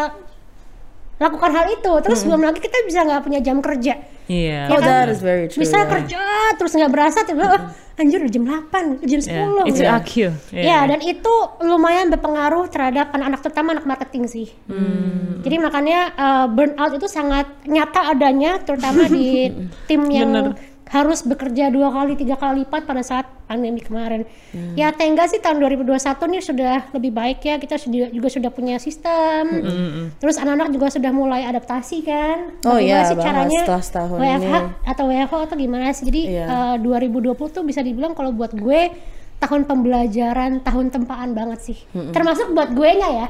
lakukan 1.15 1.51
hal 1.51 1.67
itu. 1.71 1.93
Terus 2.03 2.21
belum 2.23 2.43
lagi 2.43 2.59
kita 2.59 2.77
bisa 2.85 3.03
nggak 3.03 3.23
punya 3.23 3.41
jam 3.41 3.59
kerja. 3.59 3.95
Iya. 4.25 4.73
Ya 4.73 4.73
Oh, 4.73 4.81
kan? 4.81 4.89
that 4.89 5.09
is 5.09 5.21
very 5.21 5.47
true. 5.47 5.61
Bisa 5.61 5.85
ya. 5.85 5.87
kerja 5.87 6.23
terus 6.57 6.73
nggak 6.73 6.91
berasa 6.91 7.23
tiba 7.23 7.45
oh, 7.45 7.61
anjir 7.95 8.19
udah 8.19 8.33
jam 8.33 8.45
8, 8.49 9.05
udah 9.05 9.07
jam 9.07 9.21
10 9.21 9.31
Yeah. 9.31 9.69
It's 9.69 9.79
gitu. 9.79 9.87
AQ. 9.87 10.13
Yeah. 10.51 10.65
Ya, 10.65 10.79
dan 10.89 11.01
itu 11.05 11.35
lumayan 11.63 12.09
berpengaruh 12.11 12.67
terhadap 12.67 13.13
anak-anak 13.13 13.41
terutama 13.45 13.69
anak 13.77 13.87
marketing 13.87 14.25
sih. 14.27 14.49
Hmm. 14.67 15.45
Jadi 15.45 15.57
makanya 15.61 16.01
uh, 16.17 16.47
burnout 16.49 16.97
itu 16.97 17.05
sangat 17.07 17.47
nyata 17.69 18.11
adanya, 18.11 18.59
terutama 18.59 19.07
di 19.07 19.53
tim 19.89 20.03
yang 20.09 20.33
Bener. 20.33 20.74
Harus 20.85 21.25
bekerja 21.25 21.73
dua 21.73 21.89
kali, 21.89 22.13
tiga 22.13 22.37
kali 22.37 22.63
lipat 22.63 22.85
pada 22.85 23.01
saat 23.01 23.25
pandemi 23.49 23.81
kemarin. 23.81 24.29
Hmm. 24.53 24.77
Ya 24.77 24.93
tengga 24.93 25.25
sih 25.25 25.41
tahun 25.41 25.57
2021 25.59 25.97
nih 26.29 26.43
sudah 26.45 26.77
lebih 26.93 27.11
baik 27.11 27.41
ya, 27.41 27.57
kita 27.57 27.81
sudah, 27.81 28.13
juga 28.13 28.29
sudah 28.29 28.51
punya 28.53 28.77
sistem. 28.77 29.65
Hmm, 29.65 30.05
Terus 30.21 30.37
anak-anak 30.37 30.69
juga 30.71 30.93
sudah 30.93 31.11
mulai 31.11 31.49
adaptasi 31.49 32.05
kan. 32.05 32.37
Oh 32.69 32.77
iya, 32.77 33.09
sih 33.09 33.17
caranya 33.17 33.65
setelah 33.65 33.83
setahun 33.83 34.17
WFH 34.21 34.55
ini. 34.55 34.71
atau 34.85 35.05
WFO 35.09 35.39
atau 35.49 35.57
gimana 35.57 35.89
sih? 35.97 36.05
Jadi 36.05 36.23
Iya. 36.37 36.77
eh, 36.77 36.77
2020 36.81 37.49
tuh 37.51 37.63
bisa 37.65 37.81
dibilang 37.81 38.13
kalau 38.13 38.31
buat 38.31 38.53
gue 38.53 38.93
tahun 39.41 39.65
pembelajaran, 39.65 40.61
tahun 40.63 40.87
tempaan 40.93 41.33
banget 41.33 41.61
sih. 41.65 41.79
Termasuk 41.93 42.53
buat 42.53 42.73
gue 42.73 42.91
nya 42.93 43.09
ya. 43.25 43.27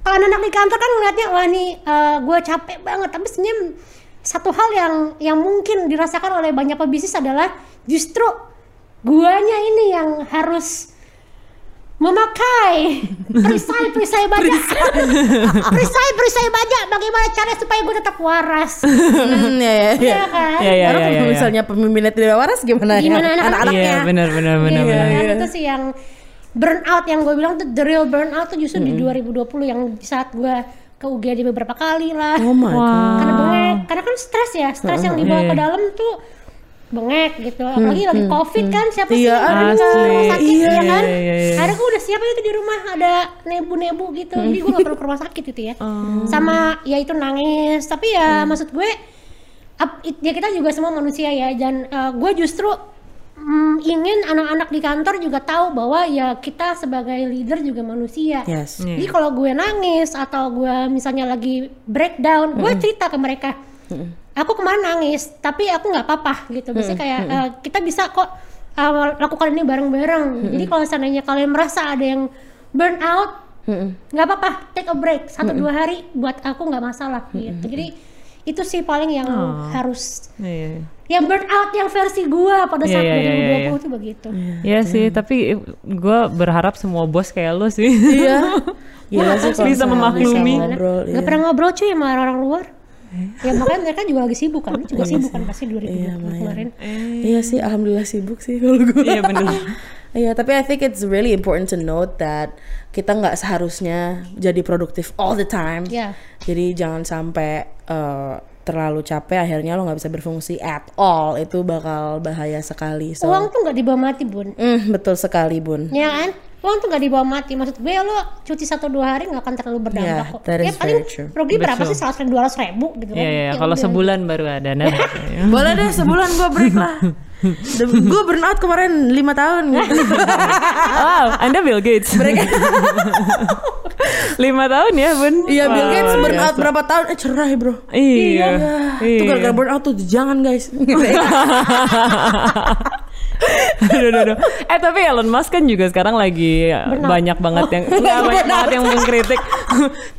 Kalau 0.00 0.16
anak-anak 0.16 0.42
di 0.42 0.52
kantor 0.52 0.78
kan 0.80 0.90
ngeliatnya 0.96 1.26
wah 1.28 1.46
nih 1.46 1.68
eh, 1.76 2.16
gue 2.24 2.38
capek 2.40 2.78
banget, 2.80 3.08
tapi 3.12 3.26
sebenarnya 3.28 3.56
satu 4.20 4.52
hal 4.52 4.68
yang 4.72 4.94
yang 5.18 5.38
mungkin 5.40 5.88
dirasakan 5.88 6.38
oleh 6.38 6.52
banyak 6.52 6.76
pebisnis 6.76 7.16
adalah 7.16 7.48
justru 7.84 8.24
guanya 9.00 9.58
ini 9.64 9.84
yang 9.90 10.08
harus 10.28 10.92
memakai 11.96 13.04
perisai-perisai 13.44 14.24
baja 14.24 14.56
perisai-perisai 15.68 16.48
baja 16.56 16.78
bagaimana 16.88 17.26
caranya 17.32 17.58
supaya 17.60 17.80
gue 17.84 17.94
tetap 18.00 18.16
waras 18.16 18.72
Hmm, 18.80 19.60
ya, 19.64 19.72
ya, 19.72 19.90
ya. 19.92 19.92
Iya 20.00 20.24
kan 20.28 20.58
iya, 20.64 20.86
Karena 20.88 21.00
iya, 21.00 21.08
kalau 21.12 21.26
iya. 21.28 21.32
misalnya 21.36 21.62
pemimpinnya 21.64 22.12
tidak 22.12 22.36
waras 22.40 22.60
gimana, 22.64 23.00
Gimana 23.00 23.20
ya? 23.20 23.32
anak-anak? 23.36 23.44
anak-anaknya? 23.52 23.84
Iya, 23.84 23.96
benar 24.08 24.28
benar 24.32 24.56
benar 24.64 24.82
Iya, 24.84 24.94
benar. 24.96 25.12
kan? 25.12 25.36
itu 25.36 25.46
sih 25.52 25.62
yang 25.68 25.82
burnout 26.50 27.04
yang 27.06 27.20
gue 27.22 27.34
bilang 27.36 27.52
tuh 27.56 27.68
the 27.70 27.84
real 27.84 28.04
burnout 28.08 28.48
tuh 28.48 28.58
justru 28.58 28.80
di 28.80 28.92
2020 28.96 29.46
yang 29.70 29.80
di 29.94 30.06
saat 30.08 30.32
gue 30.32 30.54
ke 31.00 31.06
UGD 31.06 31.48
beberapa 31.48 31.72
kali 31.72 32.12
lah. 32.12 32.36
Oh 32.38 32.52
my 32.52 32.68
god. 32.68 33.16
karena 33.16 33.32
bengek. 33.34 33.76
Karena 33.88 34.02
kan 34.04 34.16
stres 34.16 34.50
ya 34.52 34.68
stres 34.70 35.00
yang 35.00 35.16
dibawa 35.16 35.40
ke 35.42 35.46
Iya. 35.48 35.56
dalam 35.58 35.82
tuh 35.92 36.14
bengek 36.90 37.32
gitu. 37.40 37.62
Apalagi 37.64 38.04
lagi 38.04 38.24
covid 38.26 38.66
kan 38.68 38.86
siapa 38.90 39.10
sih 39.10 39.24
Iya, 39.24 39.36
yang 39.38 39.56
mau 39.56 39.72
ke 39.72 39.86
rumah 40.02 40.24
sakit 40.28 40.44
Iya, 40.44 40.68
ya 40.68 40.82
kan? 40.84 41.02
iya, 41.02 41.16
iya, 41.16 41.34
iya. 41.40 41.54
akhirnya 41.56 41.74
gue 41.74 41.88
udah 41.88 42.02
siap 42.02 42.20
itu 42.20 42.42
di 42.42 42.52
rumah 42.52 42.78
ada 42.90 43.12
nebu-nebu 43.42 44.04
gitu. 44.14 44.36
Jadi 44.36 44.58
gue 44.58 44.70
gak 44.70 44.82
perlu 44.82 44.98
ke 44.98 45.04
rumah 45.04 45.20
sakit 45.20 45.42
gitu 45.46 45.60
ya. 45.62 45.74
Sama 46.26 46.56
ya 46.82 46.96
itu 46.96 47.12
nangis. 47.12 47.80
Tapi 47.86 48.06
ya 48.10 48.44
maksud 48.44 48.68
gue 48.68 48.88
it- 50.02 50.20
ya 50.20 50.32
kita 50.32 50.52
juga 50.52 50.68
semua 50.68 50.90
manusia 50.90 51.30
ya. 51.30 51.48
Dan 51.54 51.86
uh, 51.86 52.12
gue 52.12 52.30
justru 52.36 52.68
mm, 53.34 53.74
ingin 53.82 54.18
anak-anak 54.24 54.68
di 54.68 54.80
kantor 54.80 55.14
juga 55.18 55.38
tahu 55.38 55.70
bahwa 55.70 56.04
ya 56.04 56.34
kita 56.34 56.74
sebagai 56.74 57.18
leader 57.26 57.60
juga 57.60 57.82
manusia 57.82 58.42
Yes. 58.44 58.78
Iya. 58.78 58.96
jadi 58.96 59.06
kalau 59.08 59.30
gue 59.30 59.50
nangis 59.50 60.12
atau 60.12 60.50
gue 60.50 60.74
misalnya 60.88 61.26
lagi 61.26 61.68
breakdown, 61.84 62.56
gue 62.56 62.72
cerita 62.78 63.06
ke 63.06 63.16
mereka. 63.16 63.50
Aku 64.32 64.54
kemarin 64.54 64.80
nangis, 64.80 65.26
tapi 65.38 65.66
aku 65.66 65.90
nggak 65.90 66.06
apa-apa 66.06 66.34
gitu. 66.50 66.70
Maksudnya 66.72 66.96
kayak 66.96 67.20
eh, 67.26 67.48
kita 67.60 67.78
bisa 67.80 68.08
kok 68.08 68.30
eh, 68.72 68.92
lakukan 69.18 69.50
ini 69.50 69.62
bareng-bareng. 69.62 70.24
Jadi 70.48 70.64
kalau 70.64 70.84
seandainya 70.84 71.22
kalian 71.22 71.50
merasa 71.50 71.90
ada 71.90 72.02
yang 72.02 72.30
burn 72.70 73.02
out, 73.02 73.30
nggak 74.08 74.24
apa-apa, 74.24 74.50
take 74.72 74.86
a 74.86 74.94
break 74.94 75.26
satu 75.26 75.50
dua 75.52 75.70
hari 75.72 76.06
buat 76.10 76.38
aku 76.40 76.62
nggak 76.64 76.84
masalah 76.84 77.26
gitu. 77.32 77.66
Jadi 77.66 77.86
itu 78.42 78.62
sih 78.62 78.80
paling 78.80 79.10
yang 79.10 79.28
harus 79.70 80.32
Iya. 80.36 80.80
yang 81.06 81.24
burn 81.24 81.44
out 81.44 81.70
yang 81.70 81.86
versi 81.86 82.24
gua 82.24 82.64
pada 82.64 82.84
Iya, 82.84 82.92
saat 82.92 83.04
iya, 83.04 83.14
iya, 83.14 83.20
iya, 83.20 83.46
2020 83.46 83.50
iya. 83.50 83.70
tuh 83.76 83.90
begitu. 83.90 84.28
Iya 84.62 84.80
sih, 84.82 85.04
tapi 85.08 85.36
gue 85.82 86.18
berharap 86.30 86.74
semua 86.74 87.04
bos 87.04 87.28
kayak 87.28 87.52
lo 87.52 87.68
sih. 87.68 87.90
Iya. 87.90 88.40
Gila 89.08 89.34
sih 89.42 89.50
kalau 89.52 89.68
Bisa 89.68 89.84
memaklumi. 89.84 90.54
bisa 90.54 90.66
ngobrol, 90.66 90.98
Nggak 91.04 91.12
iya. 91.12 91.26
pernah 91.26 91.40
ngobrol 91.44 91.70
cuy 91.70 91.90
sama 91.90 92.06
orang 92.14 92.38
luar. 92.38 92.64
Ya 93.42 93.50
makanya 93.52 93.80
mereka 93.82 94.00
juga 94.06 94.20
lagi 94.22 94.36
sibuk 94.38 94.62
kan, 94.62 94.78
Lu 94.78 94.86
juga 94.86 95.02
sibuk 95.02 95.34
kan 95.34 95.42
pasti 95.42 95.66
2020 95.66 96.30
kemarin. 96.30 96.68
Iya 97.20 97.40
sih, 97.42 97.58
alhamdulillah 97.58 98.06
sibuk 98.06 98.38
sih 98.38 98.62
kalau 98.62 98.78
gue. 98.78 99.02
Iya 99.02 99.20
benar. 99.26 99.50
Iya, 100.10 100.34
tapi 100.34 100.50
I 100.52 100.62
think 100.62 100.80
it's 100.80 101.00
really 101.00 101.30
important 101.30 101.70
to 101.70 101.78
note 101.78 102.18
that 102.18 102.58
kita 102.90 103.14
nggak 103.14 103.38
seharusnya 103.38 103.98
jadi 104.34 104.58
produktif 104.60 105.14
all 105.14 105.32
the 105.32 105.46
time. 105.46 105.86
Ya. 105.86 106.18
Jadi 106.40 106.74
jangan 106.74 107.06
sampai 107.06 107.62
uh, 107.86 108.34
terlalu 108.60 109.00
capek 109.00 109.38
akhirnya 109.40 109.74
lo 109.74 109.86
nggak 109.86 109.98
bisa 109.98 110.10
berfungsi 110.10 110.58
at 110.58 110.90
all. 110.94 111.34
Itu 111.34 111.62
bakal 111.62 112.18
bahaya 112.18 112.58
sekali. 112.60 113.14
So, 113.14 113.26
Uang 113.26 113.48
tuh 113.48 113.62
nggak 113.62 113.76
dibawa 113.76 113.98
mati 114.08 114.26
bun, 114.26 114.50
Mm, 114.52 114.90
betul 114.90 115.14
sekali 115.14 115.58
bun. 115.58 115.90
ya 115.90 116.10
kan? 116.12 116.30
Uang 116.60 116.76
tuh 116.76 116.90
nggak 116.90 117.02
dibawa 117.02 117.24
mati. 117.24 117.54
Maksud 117.54 117.78
gue 117.78 117.94
lo 117.96 118.18
cuti 118.42 118.66
satu 118.66 118.90
dua 118.90 119.14
hari 119.14 119.26
nggak 119.26 119.40
akan 119.40 119.54
terlalu 119.56 119.78
berdampak 119.80 120.10
Yeah, 120.10 120.26
kok. 120.28 120.42
ya 120.44 120.72
paling 120.74 120.98
very 121.00 121.06
true. 121.06 121.28
rugi 121.32 121.54
berapa 121.56 121.82
sih? 121.86 121.94
Seratus 121.94 122.18
ribu, 122.18 122.30
dua 122.34 122.42
ratus 122.44 122.58
ribu 122.58 122.86
gitu 122.98 123.14
kan? 123.14 123.22
Iya 123.22 123.30
iya. 123.30 123.44
Ya 123.46 123.52
Kalau 123.56 123.76
sebulan 123.78 124.18
baru 124.26 124.44
ada. 124.50 124.70
Nah, 124.74 124.90
Boleh 125.54 125.72
deh 125.72 125.88
sebulan 125.88 126.28
gue 126.28 126.48
break 126.50 126.74
lah. 126.74 126.94
gue 127.40 128.22
burnout 128.28 128.58
kemarin 128.60 129.08
lima 129.08 129.32
tahun 129.32 129.72
gitu. 129.72 130.02
wow, 131.00 131.40
Anda 131.40 131.64
Bill 131.64 131.80
Gates. 131.80 132.12
Lima 134.40 134.64
tahun 134.68 134.92
ya 134.96 135.10
bun? 135.16 135.34
Iya 135.48 135.64
Bill 135.68 135.86
Wah, 135.88 135.92
Gates 135.92 136.14
burnout 136.20 136.52
biasa. 136.52 136.60
berapa 136.60 136.80
tahun? 136.84 137.04
Eh 137.08 137.16
cerai 137.16 137.52
bro. 137.56 137.74
Iya. 137.92 138.48
Itu 139.00 139.24
gara-gara 139.24 139.52
burnout 139.56 139.82
tuh 139.84 139.96
jangan 139.96 140.44
guys. 140.44 140.68
aduh, 143.90 144.08
aduh, 144.12 144.20
aduh. 144.24 144.36
Eh 144.68 144.78
tapi 144.78 145.00
Elon 145.04 145.28
Musk 145.28 145.50
kan 145.52 145.64
juga 145.64 145.88
sekarang 145.88 146.16
lagi 146.16 146.70
banyak 147.00 147.38
banget 147.40 147.66
yang 147.72 147.84
nggak, 147.88 148.20
banyak 148.24 148.46
banget 148.46 148.70
yang 148.76 148.84
mengkritik. 148.84 149.40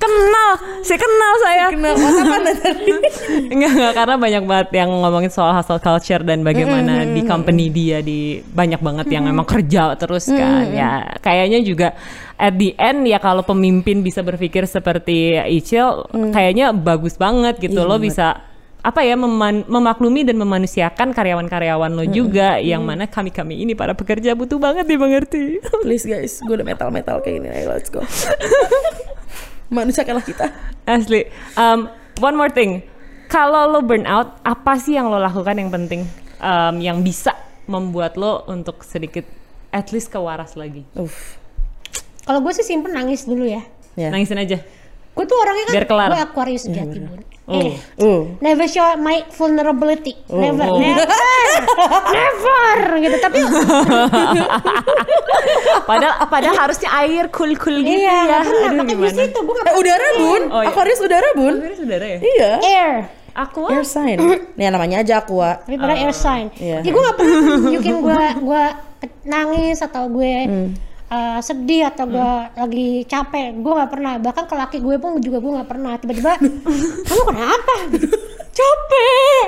kenal, 0.02 0.50
saya 0.82 1.00
kenal 1.00 1.34
saya. 1.44 1.66
Kenal 1.70 1.94
WhatsAppan 2.00 2.42
tadi. 2.56 2.94
Enggak, 3.54 3.72
enggak 3.76 3.94
karena 3.94 4.16
banyak 4.16 4.44
banget 4.48 4.70
yang 4.80 4.90
ngomongin 4.90 5.32
soal 5.32 5.52
hustle 5.52 5.82
culture 5.84 6.24
dan 6.24 6.42
bagaimana 6.42 7.04
di 7.04 7.22
company 7.28 7.68
dia 7.68 8.00
di 8.00 8.40
banyak 8.42 8.80
banget 8.80 9.08
yang 9.12 9.28
emang 9.28 9.46
kerja 9.46 9.96
terus 10.00 10.32
kan. 10.32 10.72
Ya, 10.72 11.20
kayaknya 11.20 11.60
juga 11.62 11.94
at 12.42 12.58
the 12.58 12.74
end 12.80 13.06
ya 13.06 13.22
kalau 13.22 13.46
pemimpin 13.46 14.02
bisa 14.02 14.26
berpikir 14.26 14.66
seperti 14.66 15.38
Ichil 15.38 16.10
kayaknya 16.34 16.74
bagus 16.74 17.20
banget 17.20 17.60
gitu. 17.62 17.86
Lo 17.86 18.02
bisa 18.02 18.51
apa 18.82 19.06
ya 19.06 19.14
meman- 19.14 19.66
memaklumi 19.70 20.26
dan 20.26 20.42
memanusiakan 20.42 21.14
karyawan-karyawan 21.14 21.94
lo 21.94 22.02
juga 22.10 22.58
yang 22.58 22.82
mana 22.82 23.06
kami-kami 23.06 23.62
ini 23.62 23.78
para 23.78 23.94
pekerja 23.94 24.34
butuh 24.34 24.58
banget 24.58 24.90
dimengerti. 24.90 25.62
Please 25.86 26.02
guys, 26.02 26.42
gue 26.42 26.54
udah 26.58 26.66
metal-metal 26.66 27.22
kayak 27.22 27.46
ini. 27.46 27.48
Ayo 27.54 27.78
let's 27.78 27.94
go. 27.94 28.02
Manusiakanlah 29.78 30.26
kita. 30.26 30.50
Asli. 30.90 31.30
Um, 31.54 31.94
one 32.18 32.34
more 32.34 32.50
thing. 32.50 32.82
Kalau 33.30 33.70
lo 33.70 33.80
burn 33.86 34.04
out, 34.10 34.42
apa 34.44 34.76
sih 34.82 34.98
yang 34.98 35.08
lo 35.08 35.22
lakukan 35.22 35.56
yang 35.56 35.72
penting 35.72 36.04
um, 36.44 36.76
yang 36.82 37.00
bisa 37.06 37.38
membuat 37.70 38.20
lo 38.20 38.44
untuk 38.50 38.84
sedikit 38.84 39.24
at 39.72 39.94
least 39.94 40.10
kewaras 40.12 40.58
lagi? 40.58 40.84
Uff. 40.98 41.40
Kalau 42.26 42.42
gue 42.42 42.52
sih 42.58 42.66
simpen 42.66 42.98
nangis 42.98 43.30
dulu 43.30 43.46
ya. 43.46 43.62
Ya. 43.94 44.10
Nangisin 44.10 44.42
aja. 44.42 44.60
Gue 45.14 45.24
tuh 45.30 45.38
orangnya 45.38 45.64
kan 45.70 45.74
gue 46.12 46.22
Aquarius 46.26 46.66
sejati 46.66 46.98
bun. 46.98 47.22
Oh. 47.44 47.58
Eh, 47.58 47.74
Uh. 47.98 48.38
never 48.40 48.64
show 48.66 48.86
my 48.96 49.26
vulnerability. 49.30 50.14
Never, 50.30 50.62
Oh. 50.64 50.78
never, 50.78 51.04
never 52.16 52.72
gitu. 52.98 53.18
Tapi 53.18 53.40
Padahal 55.82 56.16
padahal 56.28 56.56
harusnya 56.58 56.90
air 56.96 57.28
cool-cool 57.30 57.82
gitu 57.82 57.98
iya, 57.98 58.20
ya. 58.24 58.40
Aduh, 58.40 58.52
Makanya 58.72 58.84
gimana? 58.86 59.06
justru 59.10 59.24
itu 59.26 59.40
gue 59.42 59.56
Eh, 59.62 59.76
udara 59.76 60.08
bun. 60.16 60.42
Oh, 60.48 60.62
iya. 60.62 60.70
Aquarius 60.70 61.00
udara 61.02 61.30
bun. 61.34 61.54
Aquarius 61.58 61.80
saudara 61.80 62.06
ya? 62.06 62.20
Iya. 62.22 62.52
air. 62.62 62.92
Aku 63.32 63.64
Air 63.68 63.88
sign. 63.88 64.18
Nih 64.60 64.68
namanya 64.68 65.00
aja 65.02 65.20
aqua. 65.20 65.64
Tapi 65.64 65.76
pada 65.76 65.96
air 65.96 66.14
sign. 66.14 66.52
Iya. 66.56 66.84
Jadi 66.84 66.90
gue 66.90 67.02
gak 67.02 67.18
pernah 67.18 67.36
tunjukin 67.58 67.96
gue 68.00 68.24
gue 68.44 68.64
nangis 69.26 69.78
atau 69.82 70.04
gue 70.08 70.34
uh, 71.12 71.40
sedih 71.44 71.92
atau 71.92 72.08
gue 72.08 72.32
lagi 72.56 72.90
capek. 73.06 73.60
Gue 73.60 73.74
gak 73.76 73.92
pernah. 73.92 74.18
Bahkan 74.18 74.46
ke 74.48 74.56
laki 74.56 74.78
gue 74.80 74.96
pun 74.98 75.20
juga 75.20 75.44
gue 75.44 75.52
gak 75.60 75.70
pernah. 75.70 75.94
Tiba-tiba, 76.00 76.40
kamu 77.08 77.24
kenapa? 77.28 77.74
capek. 78.52 79.46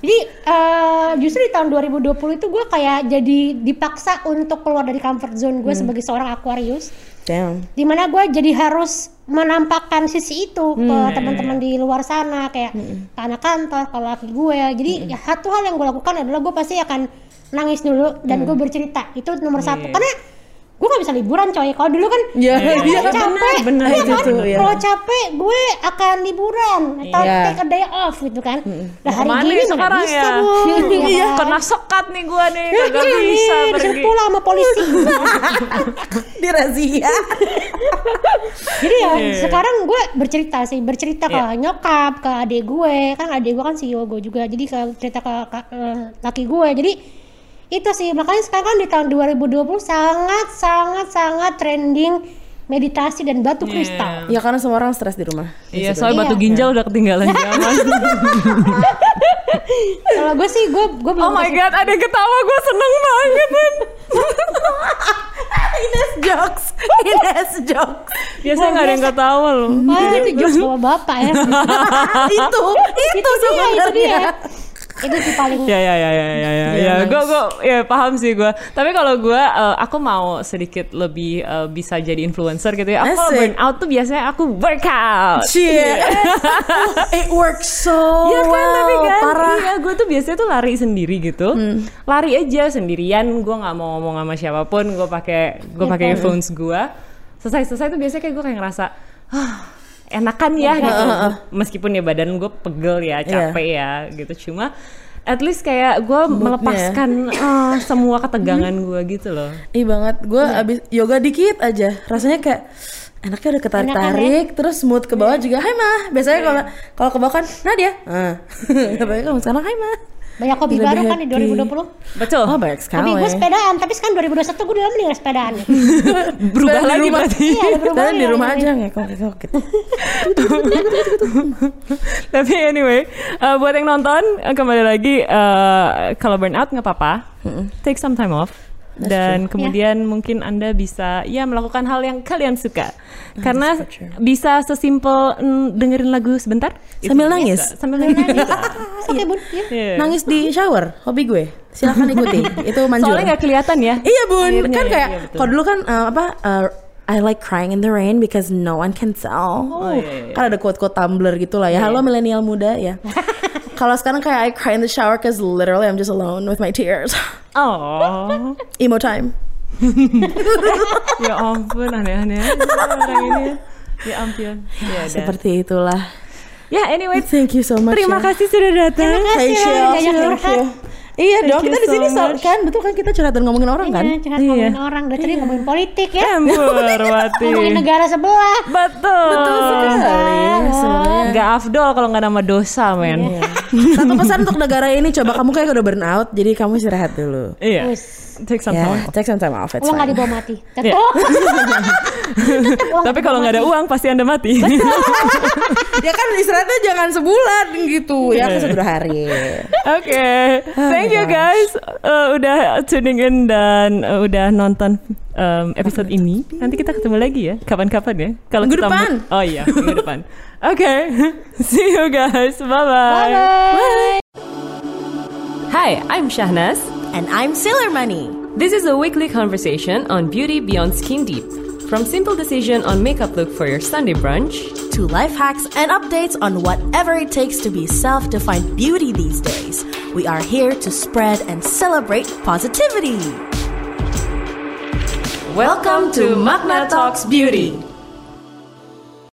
jadi 0.00 0.18
uh, 0.48 1.12
justru 1.20 1.44
di 1.44 1.50
tahun 1.52 1.68
2020 1.68 2.16
itu 2.40 2.46
gue 2.48 2.64
kayak 2.72 2.98
jadi 3.08 3.38
dipaksa 3.60 4.24
untuk 4.24 4.64
keluar 4.64 4.84
dari 4.84 4.98
comfort 4.98 5.36
zone 5.36 5.60
gue 5.60 5.74
sebagai 5.76 6.00
seorang 6.00 6.32
Aquarius 6.32 6.90
Damn. 7.28 7.68
di 7.76 7.84
mana 7.84 8.08
gue 8.08 8.32
jadi 8.32 8.56
harus 8.56 9.12
menampakkan 9.28 10.08
sisi 10.08 10.48
itu 10.48 10.66
ke 10.72 10.98
teman-teman 11.12 11.60
di 11.60 11.76
luar 11.76 12.00
sana 12.00 12.48
kayak 12.48 12.72
ke 13.12 13.20
anak 13.20 13.44
kantor 13.44 13.84
ke 13.92 13.98
laki 14.00 14.28
gue 14.32 14.60
jadi 14.80 14.92
ya 15.12 15.18
satu 15.20 15.52
hal 15.52 15.68
yang 15.68 15.76
gue 15.76 15.84
lakukan 15.84 16.24
adalah 16.24 16.40
gue 16.40 16.54
pasti 16.56 16.80
akan 16.80 17.27
nangis 17.50 17.80
dulu 17.80 18.20
dan 18.22 18.42
gue 18.42 18.54
bercerita 18.54 19.08
itu 19.12 19.30
nomor 19.38 19.60
satu 19.60 19.82
Iya. 19.82 19.92
karena 19.92 20.12
gue 20.78 20.86
gak 20.86 21.02
bisa 21.02 21.10
liburan 21.12 21.50
coy 21.50 21.72
kalau 21.72 21.90
dulu 21.90 22.06
kan 22.06 22.22
Iya, 22.32 22.54
Iya, 22.54 22.74
iya. 22.78 22.98
kalau 23.02 23.34
capek 23.34 23.56
bener, 23.64 23.84
iya 23.84 23.98
itu 23.98 24.12
kan? 24.12 24.22
tuh, 24.22 24.38
iya. 24.40 24.56
kalau 24.56 24.74
capek 24.78 25.24
gue 25.34 25.60
akan 25.82 26.16
liburan 26.22 26.82
atau 27.02 27.20
Iya. 27.20 27.38
take 27.42 27.58
a 27.58 27.66
day 27.66 27.84
off 27.84 28.16
gitu 28.16 28.38
kan 28.38 28.58
nah 29.02 29.10
hari 29.10 29.26
Ke 29.26 29.32
mana 29.32 29.42
gini 29.44 29.62
sekarang 29.66 30.00
bisa 30.00 30.14
ya? 30.14 30.30
Bu. 30.38 30.52
Iya. 31.08 31.26
Kan? 31.26 31.36
Kena 31.40 31.58
sekat 31.60 32.04
nih 32.08 32.24
gua 32.24 32.44
nih, 32.48 32.66
kagak 32.70 33.02
Iya 33.02 33.18
bisa 33.24 33.34
nih, 33.56 33.66
pergi. 33.66 33.74
disuruh 33.80 34.04
pulang 34.04 34.26
sama 34.28 34.40
polisi 34.40 34.82
Di 36.38 36.48
razia. 36.48 37.10
Jadi 38.78 38.96
ya 38.96 39.10
Iya. 39.16 39.34
sekarang 39.40 39.74
gue 39.84 40.02
bercerita 40.14 40.58
sih, 40.62 40.78
bercerita 40.80 41.26
ke 41.26 41.42
nyokap, 41.56 42.12
ke 42.20 42.30
adik 42.40 42.62
gue, 42.64 42.98
kan 43.14 43.28
adik 43.32 43.52
gue 43.52 43.64
kan 43.64 43.74
CEO 43.74 44.04
gue 44.04 44.20
juga, 44.20 44.44
jadi 44.44 44.64
ke 44.64 44.78
cerita 44.96 45.18
ke, 45.18 45.32
ke- 45.48 45.68
eh, 45.72 45.98
laki 46.16 46.42
gue, 46.44 46.68
jadi 46.72 46.92
itu 47.68 47.90
sih 47.92 48.16
makanya 48.16 48.42
sekarang 48.42 48.64
kan 48.64 48.76
di 48.80 48.88
tahun 48.88 49.06
2020 49.12 49.60
sangat 49.78 50.46
sangat 50.56 51.06
sangat 51.12 51.52
trending 51.60 52.24
meditasi 52.64 53.24
dan 53.24 53.40
batu 53.40 53.64
kristal. 53.64 54.28
Ya 54.28 54.40
karena 54.40 54.60
semua 54.60 54.76
orang 54.76 54.92
stres 54.92 55.16
di 55.16 55.24
rumah. 55.24 55.48
Iya, 55.72 55.96
soalnya 55.96 56.28
batu 56.28 56.36
Iya. 56.36 56.42
ginjal 56.44 56.68
udah 56.76 56.84
ketinggalan 56.84 57.28
zaman. 57.32 57.74
Kalau 60.04 60.32
gue 60.36 60.48
sih 60.48 60.64
gue 60.68 60.84
gue 61.00 61.12
belum 61.12 61.28
oh 61.28 61.32
my 61.32 61.48
god, 61.48 61.72
ada 61.72 61.88
yang 61.88 62.00
ketawa, 62.00 62.36
gue 62.44 62.58
seneng 62.64 62.92
banget. 63.00 63.74
Ines 65.88 66.12
jokes. 66.20 66.64
Ines 67.04 67.52
jokes. 67.64 68.10
Biasanya 68.44 68.68
nggak 68.68 68.84
ada 68.84 68.92
yang 68.92 69.04
ketawa 69.08 69.48
loh. 69.54 69.70
Wah 69.88 70.12
itu 70.12 70.30
jokes 70.36 70.56
bawa 70.60 70.76
bapak 70.76 71.18
ya. 71.24 71.32
itu, 72.36 72.62
itu 73.16 73.30
dia, 73.40 73.64
itu 73.72 73.90
dia. 73.96 74.20
Itu 75.00 75.16
sih 75.20 75.34
paling 75.34 75.60
Ya 75.62 75.76
ya 75.76 75.94
ya 75.94 76.10
ya 76.10 76.26
ya 76.26 76.28
ya. 76.32 76.48
Iya, 76.48 76.68
ya. 76.74 76.94
Gue 77.04 77.22
gue 77.22 77.42
ya 77.62 77.78
paham 77.82 78.14
sih 78.14 78.32
gue. 78.32 78.46
Tapi 78.68 78.90
kalau 78.90 79.14
gue 79.16 79.36
eh, 79.36 79.74
aku 79.78 79.96
mau 79.96 80.42
sedikit 80.42 80.90
lebih 80.90 81.40
eh, 81.40 81.66
bisa 81.68 81.96
jadi 81.96 82.18
influencer 82.18 82.74
gitu 82.74 82.88
ya. 82.88 83.02
Aku 83.02 83.14
kalau 83.14 83.30
burn 83.32 83.54
out 83.56 83.74
tuh 83.76 83.86
biasanya 83.86 84.28
aku 84.28 84.42
workout. 84.52 85.42
Shit. 85.44 85.98
It 87.18 87.28
works 87.28 87.68
so 87.80 87.94
Iya 88.28 88.42
kan 88.44 88.66
tapi 88.74 88.94
well. 88.94 89.04
kan 89.04 89.20
Parah. 89.22 89.56
Iya 89.56 89.72
gue 89.78 89.92
tuh 89.94 90.06
biasanya 90.06 90.36
tuh 90.36 90.48
lari 90.48 90.74
sendiri 90.74 91.16
gitu 91.20 91.48
Lari 92.04 92.32
aja 92.34 92.68
sendirian 92.68 93.24
Gue 93.40 93.54
nggak 93.54 93.74
mau 93.74 93.96
ngomong 93.96 94.18
sama 94.18 94.34
siapa 94.34 94.62
pun 94.64 94.84
Gue 94.88 95.06
pakai 95.06 95.42
gue 95.64 95.80
Iya 95.80 95.90
pakai 95.90 96.06
kan? 96.06 96.12
earphones 96.14 96.48
gue 96.48 96.80
Selesai-selesai 97.38 97.86
tuh 97.88 97.98
biasanya 97.98 98.22
kayak 98.22 98.34
gue 98.34 98.44
kayak 98.44 98.58
ngerasa 98.58 98.84
"Hah, 99.28 99.54
enakan 100.08 100.52
ya 100.56 100.72
gitu. 100.80 101.02
Meskipun 101.52 101.90
ya 101.94 102.02
badan 102.02 102.36
gue 102.36 102.50
pegel 102.50 103.04
ya 103.04 103.22
capek 103.22 103.66
ya 103.76 103.90
gitu. 104.12 104.50
Cuma 104.50 104.72
at 105.28 105.44
least 105.44 105.60
kayak 105.60 106.08
gue 106.08 106.22
melepaskan 106.32 107.28
eh, 107.28 107.76
semua 107.84 108.16
ketegangan 108.24 108.72
gue 108.72 109.00
gitu 109.12 109.28
loh. 109.36 109.52
Ih 109.76 109.84
banget, 109.84 110.24
gue 110.24 110.40
abis 110.40 110.78
yoga 110.88 111.20
dikit 111.20 111.60
aja, 111.60 112.00
rasanya 112.08 112.40
kayak 112.40 112.64
enaknya 113.20 113.48
udah 113.58 113.62
ketarik-tarik, 113.62 114.46
terus 114.56 114.80
mood 114.88 115.04
ke 115.04 115.18
bawah 115.18 115.36
juga, 115.36 115.60
Hai 115.60 115.74
mah. 115.76 116.00
Biasanya 116.16 116.40
kalau 116.40 116.62
kalau 116.96 117.10
ke 117.12 117.18
bawah 117.20 117.34
kan 117.36 117.44
Nadia, 117.66 117.92
ah, 118.08 118.34
tapi 118.96 119.20
kalau 119.20 119.36
sekarang 119.36 119.64
Hai 119.68 119.76
mah. 119.76 119.96
Banyak 120.38 120.58
hobi 120.62 120.76
baru 120.78 121.00
kan 121.02 121.18
di 121.18 121.26
happy. 121.26 121.50
2020. 121.58 122.22
Betul 122.22 122.42
Oh 122.46 122.56
banyak 122.56 122.78
sekali. 122.78 123.10
Hobi 123.10 123.22
gue 123.26 123.30
sepedaan, 123.34 123.74
tapi 123.82 123.92
sekarang 123.98 124.14
2021 124.22 124.54
gue 124.54 124.74
udah 124.78 124.92
mending 124.94 125.08
sepedaan. 125.18 125.52
Berubah 126.54 126.82
lagi 126.86 127.08
rumah. 127.10 127.18
berarti 127.18 127.46
Iya, 127.50 127.68
Sekarang 127.82 128.14
di 128.14 128.26
rumah 128.30 128.48
aja 128.54 128.68
ngekok-ngekok 128.78 129.34
gitu. 129.42 129.58
Tapi 132.34 132.52
anyway, 132.54 133.10
uh, 133.42 133.58
buat 133.58 133.74
yang 133.74 133.86
nonton 133.90 134.22
uh, 134.38 134.54
kembali 134.54 134.82
lagi 134.86 135.26
uh, 135.26 136.14
kalau 136.22 136.38
burnout 136.38 136.70
nggak 136.70 136.86
apa-apa, 136.86 137.26
take 137.82 137.98
some 137.98 138.14
time 138.14 138.30
off. 138.30 138.67
Dan 138.98 139.46
kemudian 139.46 140.02
mungkin 140.04 140.42
anda 140.42 140.74
bisa 140.74 141.22
ya 141.24 141.46
melakukan 141.46 141.86
hal 141.86 142.02
yang 142.02 142.18
kalian 142.26 142.58
suka 142.58 142.90
karena 143.38 143.78
so 143.78 143.86
true. 143.86 144.10
bisa 144.18 144.62
sesimpel 144.66 145.38
mm, 145.38 145.78
dengerin 145.78 146.10
lagu 146.10 146.34
sebentar 146.36 146.74
Sambil 146.98 147.30
bisa. 147.30 147.34
nangis? 147.38 147.60
sambil 147.78 147.98
nangis 148.02 148.18
Oke 149.08 149.22
bun, 149.24 149.38
ya. 149.54 149.64
Iya. 149.70 149.94
Nangis 149.96 150.22
di 150.26 150.52
shower, 150.52 150.92
hobi 151.08 151.24
gue. 151.24 151.44
Silakan 151.72 152.12
ikuti. 152.12 152.44
Itu 152.68 152.84
manjur. 152.90 153.08
soalnya 153.08 153.32
nggak 153.32 153.40
kelihatan 153.40 153.78
ya 153.80 153.94
Iya 154.02 154.22
bun, 154.28 154.50
Airnya 154.52 154.74
kan 154.74 154.84
ya, 154.84 154.92
kayak 154.92 155.08
iya, 155.08 155.18
kalau 155.32 155.48
dulu 155.48 155.62
kan 155.64 155.78
uh, 155.86 156.04
apa 156.10 156.24
uh, 156.42 156.66
I 157.08 157.24
like 157.24 157.40
crying 157.40 157.72
in 157.72 157.80
the 157.80 157.88
rain 157.88 158.20
because 158.20 158.52
no 158.52 158.76
one 158.76 158.92
can 158.92 159.16
tell. 159.16 159.64
Oh, 159.64 159.96
iya, 159.96 160.28
iya. 160.28 160.34
Kan 160.36 160.52
ada 160.52 160.60
quote-quote 160.60 160.92
Tumblr 160.92 161.40
gitu 161.40 161.56
lah 161.56 161.72
ya. 161.72 161.80
Halo 161.80 162.04
milenial 162.04 162.44
muda 162.44 162.76
ya. 162.76 163.00
kalau 163.80 163.96
sekarang 163.96 164.20
kayak 164.20 164.40
I 164.44 164.50
cry 164.52 164.76
in 164.76 164.84
the 164.84 164.92
shower 164.92 165.16
because 165.16 165.40
literally 165.40 165.88
I'm 165.88 165.96
just 165.96 166.12
alone 166.12 166.44
with 166.44 166.60
my 166.60 166.68
tears. 166.68 167.16
Oh 167.58 168.54
Emo 168.78 168.98
time. 169.02 169.34
ya 171.26 171.34
ampun 171.38 171.90
aneh-aneh 171.90 172.38
orang 172.40 173.00
ini 173.26 173.42
ya. 173.50 173.54
ya 174.06 174.14
ampun 174.22 174.56
ya. 174.82 175.02
Seperti 175.06 175.62
itulah. 175.62 176.08
ya 176.72 176.86
anyway 176.90 177.18
Thank 177.20 177.54
you 177.58 177.62
so 177.66 177.76
much. 177.78 177.98
terima 177.98 178.18
ya. 178.22 178.30
kasih 178.30 178.46
sudah 178.46 178.70
datang 178.74 179.18
Hey, 179.36 179.54
kasih, 179.54 179.74
Thank 179.98 180.42
you. 180.46 180.87
Iya 181.18 181.38
dong, 181.44 181.60
kita 181.60 181.76
di 181.76 181.88
sini 181.88 182.06
so- 182.08 182.38
kan 182.38 182.62
betul 182.62 182.78
kan 182.78 182.94
kita 182.94 183.10
curhat 183.10 183.34
dan 183.34 183.42
ngomongin 183.42 183.66
orang 183.66 183.90
kan? 183.90 184.06
Iya, 184.06 184.16
curhat 184.18 184.38
Iya. 184.38 184.46
ngomongin 184.48 184.78
orang. 184.78 185.04
Dari 185.04 185.18
tadi 185.20 185.32
ngomongin 185.36 185.64
politik 185.64 186.08
ya. 186.10 186.22
Embur 186.32 186.78
Wati 187.10 187.44
Ngomongin 187.44 187.74
negara 187.74 188.04
sebelah. 188.06 188.58
betul 188.64 189.26
Betul 189.28 189.56
sekali. 189.66 190.38
Sebenarnya. 190.70 191.24
nggak 191.28 191.46
afdol 191.56 191.88
kalau 191.92 192.08
nggak 192.08 192.24
nama 192.24 192.40
dosa 192.40 192.86
men 192.94 193.20
Iya. 193.28 193.42
Satu 193.98 194.12
pesan 194.14 194.38
untuk 194.42 194.56
negara 194.56 194.88
ini, 194.88 195.10
coba 195.10 195.34
kamu 195.34 195.50
kayak 195.52 195.68
udah 195.70 195.84
burn 195.84 196.00
out, 196.00 196.28
jadi 196.32 196.54
kamu 196.54 196.78
istirahat 196.78 197.12
dulu. 197.12 197.52
iya 197.58 197.90
take 198.40 198.62
some 198.62 198.70
Ya, 198.70 198.86
time 198.86 198.94
off. 198.96 199.10
take 199.10 199.26
some 199.26 199.36
time 199.36 199.50
off. 199.52 199.74
Uang 199.74 199.92
nggak 199.92 200.08
dibawa 200.08 200.28
mati. 200.32 200.54
Iya. 200.72 200.94
Tetap. 202.68 202.78
Tetap 202.78 202.94
uang 202.94 203.04
tapi 203.08 203.20
kalau 203.24 203.38
nggak 203.42 203.54
ada 203.56 203.64
uang 203.64 203.84
pasti 203.88 204.06
anda 204.12 204.22
mati 204.22 204.60
ya 206.06 206.12
kan 206.14 206.26
istirahatnya 206.38 206.78
jangan 206.84 207.08
sebulan 207.10 207.64
gitu 207.88 208.36
ya 208.36 208.46
kan 208.46 208.60
satu 208.60 208.76
dua 208.76 208.86
hari 208.86 209.26
Oke, 209.88 210.28
thank 210.76 211.08
Thank 211.08 211.24
you 211.24 211.24
gosh. 211.24 211.32
guys 211.32 211.70
uh, 212.04 212.36
udah 212.36 212.84
tuning 212.84 213.16
in 213.24 213.48
dan 213.48 214.04
uh, 214.04 214.20
udah 214.20 214.52
nonton 214.52 215.00
um, 215.32 215.72
episode 215.72 216.12
ini. 216.12 216.44
Nanti 216.52 216.76
kita 216.76 216.92
ketemu 216.92 217.16
lagi 217.16 217.42
ya. 217.48 217.56
Kapan-kapan 217.64 218.14
ya? 218.18 218.30
Kalau 218.52 218.68
Minggu 218.68 218.76
kita 218.76 218.92
depan. 218.92 219.10
Oh 219.32 219.40
iya, 219.40 219.64
minggu 219.64 220.04
depan. 220.04 220.18
Oke. 220.60 220.92
See 221.72 221.96
you 221.96 222.12
guys. 222.12 222.60
Bye-bye. 222.60 223.32
Bye. 223.32 224.20
Hi, 225.72 226.04
I'm 226.12 226.28
Shahnaz. 226.28 226.82
And 227.16 227.24
I'm 227.32 227.56
Sailor 227.56 227.88
Money. 227.88 228.28
This 228.60 228.76
is 228.76 228.84
a 228.84 228.92
weekly 228.92 229.32
conversation 229.32 230.04
on 230.12 230.28
beauty 230.28 230.60
beyond 230.60 230.92
skin 230.92 231.24
deep. 231.24 231.67
From 231.88 232.04
simple 232.04 232.36
decision 232.36 232.82
on 232.82 233.02
makeup 233.02 233.34
look 233.34 233.50
for 233.50 233.66
your 233.66 233.80
Sunday 233.80 234.12
brunch 234.12 234.92
To 234.92 235.06
life 235.06 235.34
hacks 235.34 235.64
and 235.74 235.90
updates 235.90 236.36
on 236.38 236.60
whatever 236.60 237.14
it 237.14 237.32
takes 237.32 237.60
to 237.60 237.70
be 237.70 237.86
self-defined 237.86 238.76
beauty 238.76 239.10
these 239.10 239.40
days. 239.40 239.86
We 240.14 240.26
are 240.26 240.42
here 240.42 240.72
to 240.72 240.90
spread 240.90 241.40
and 241.48 241.64
celebrate 241.64 242.28
positivity. 242.44 243.16
Welcome 245.56 246.12
to 246.12 246.36
Magna 246.36 246.90
Talks 246.90 247.24
Beauty. 247.24 247.82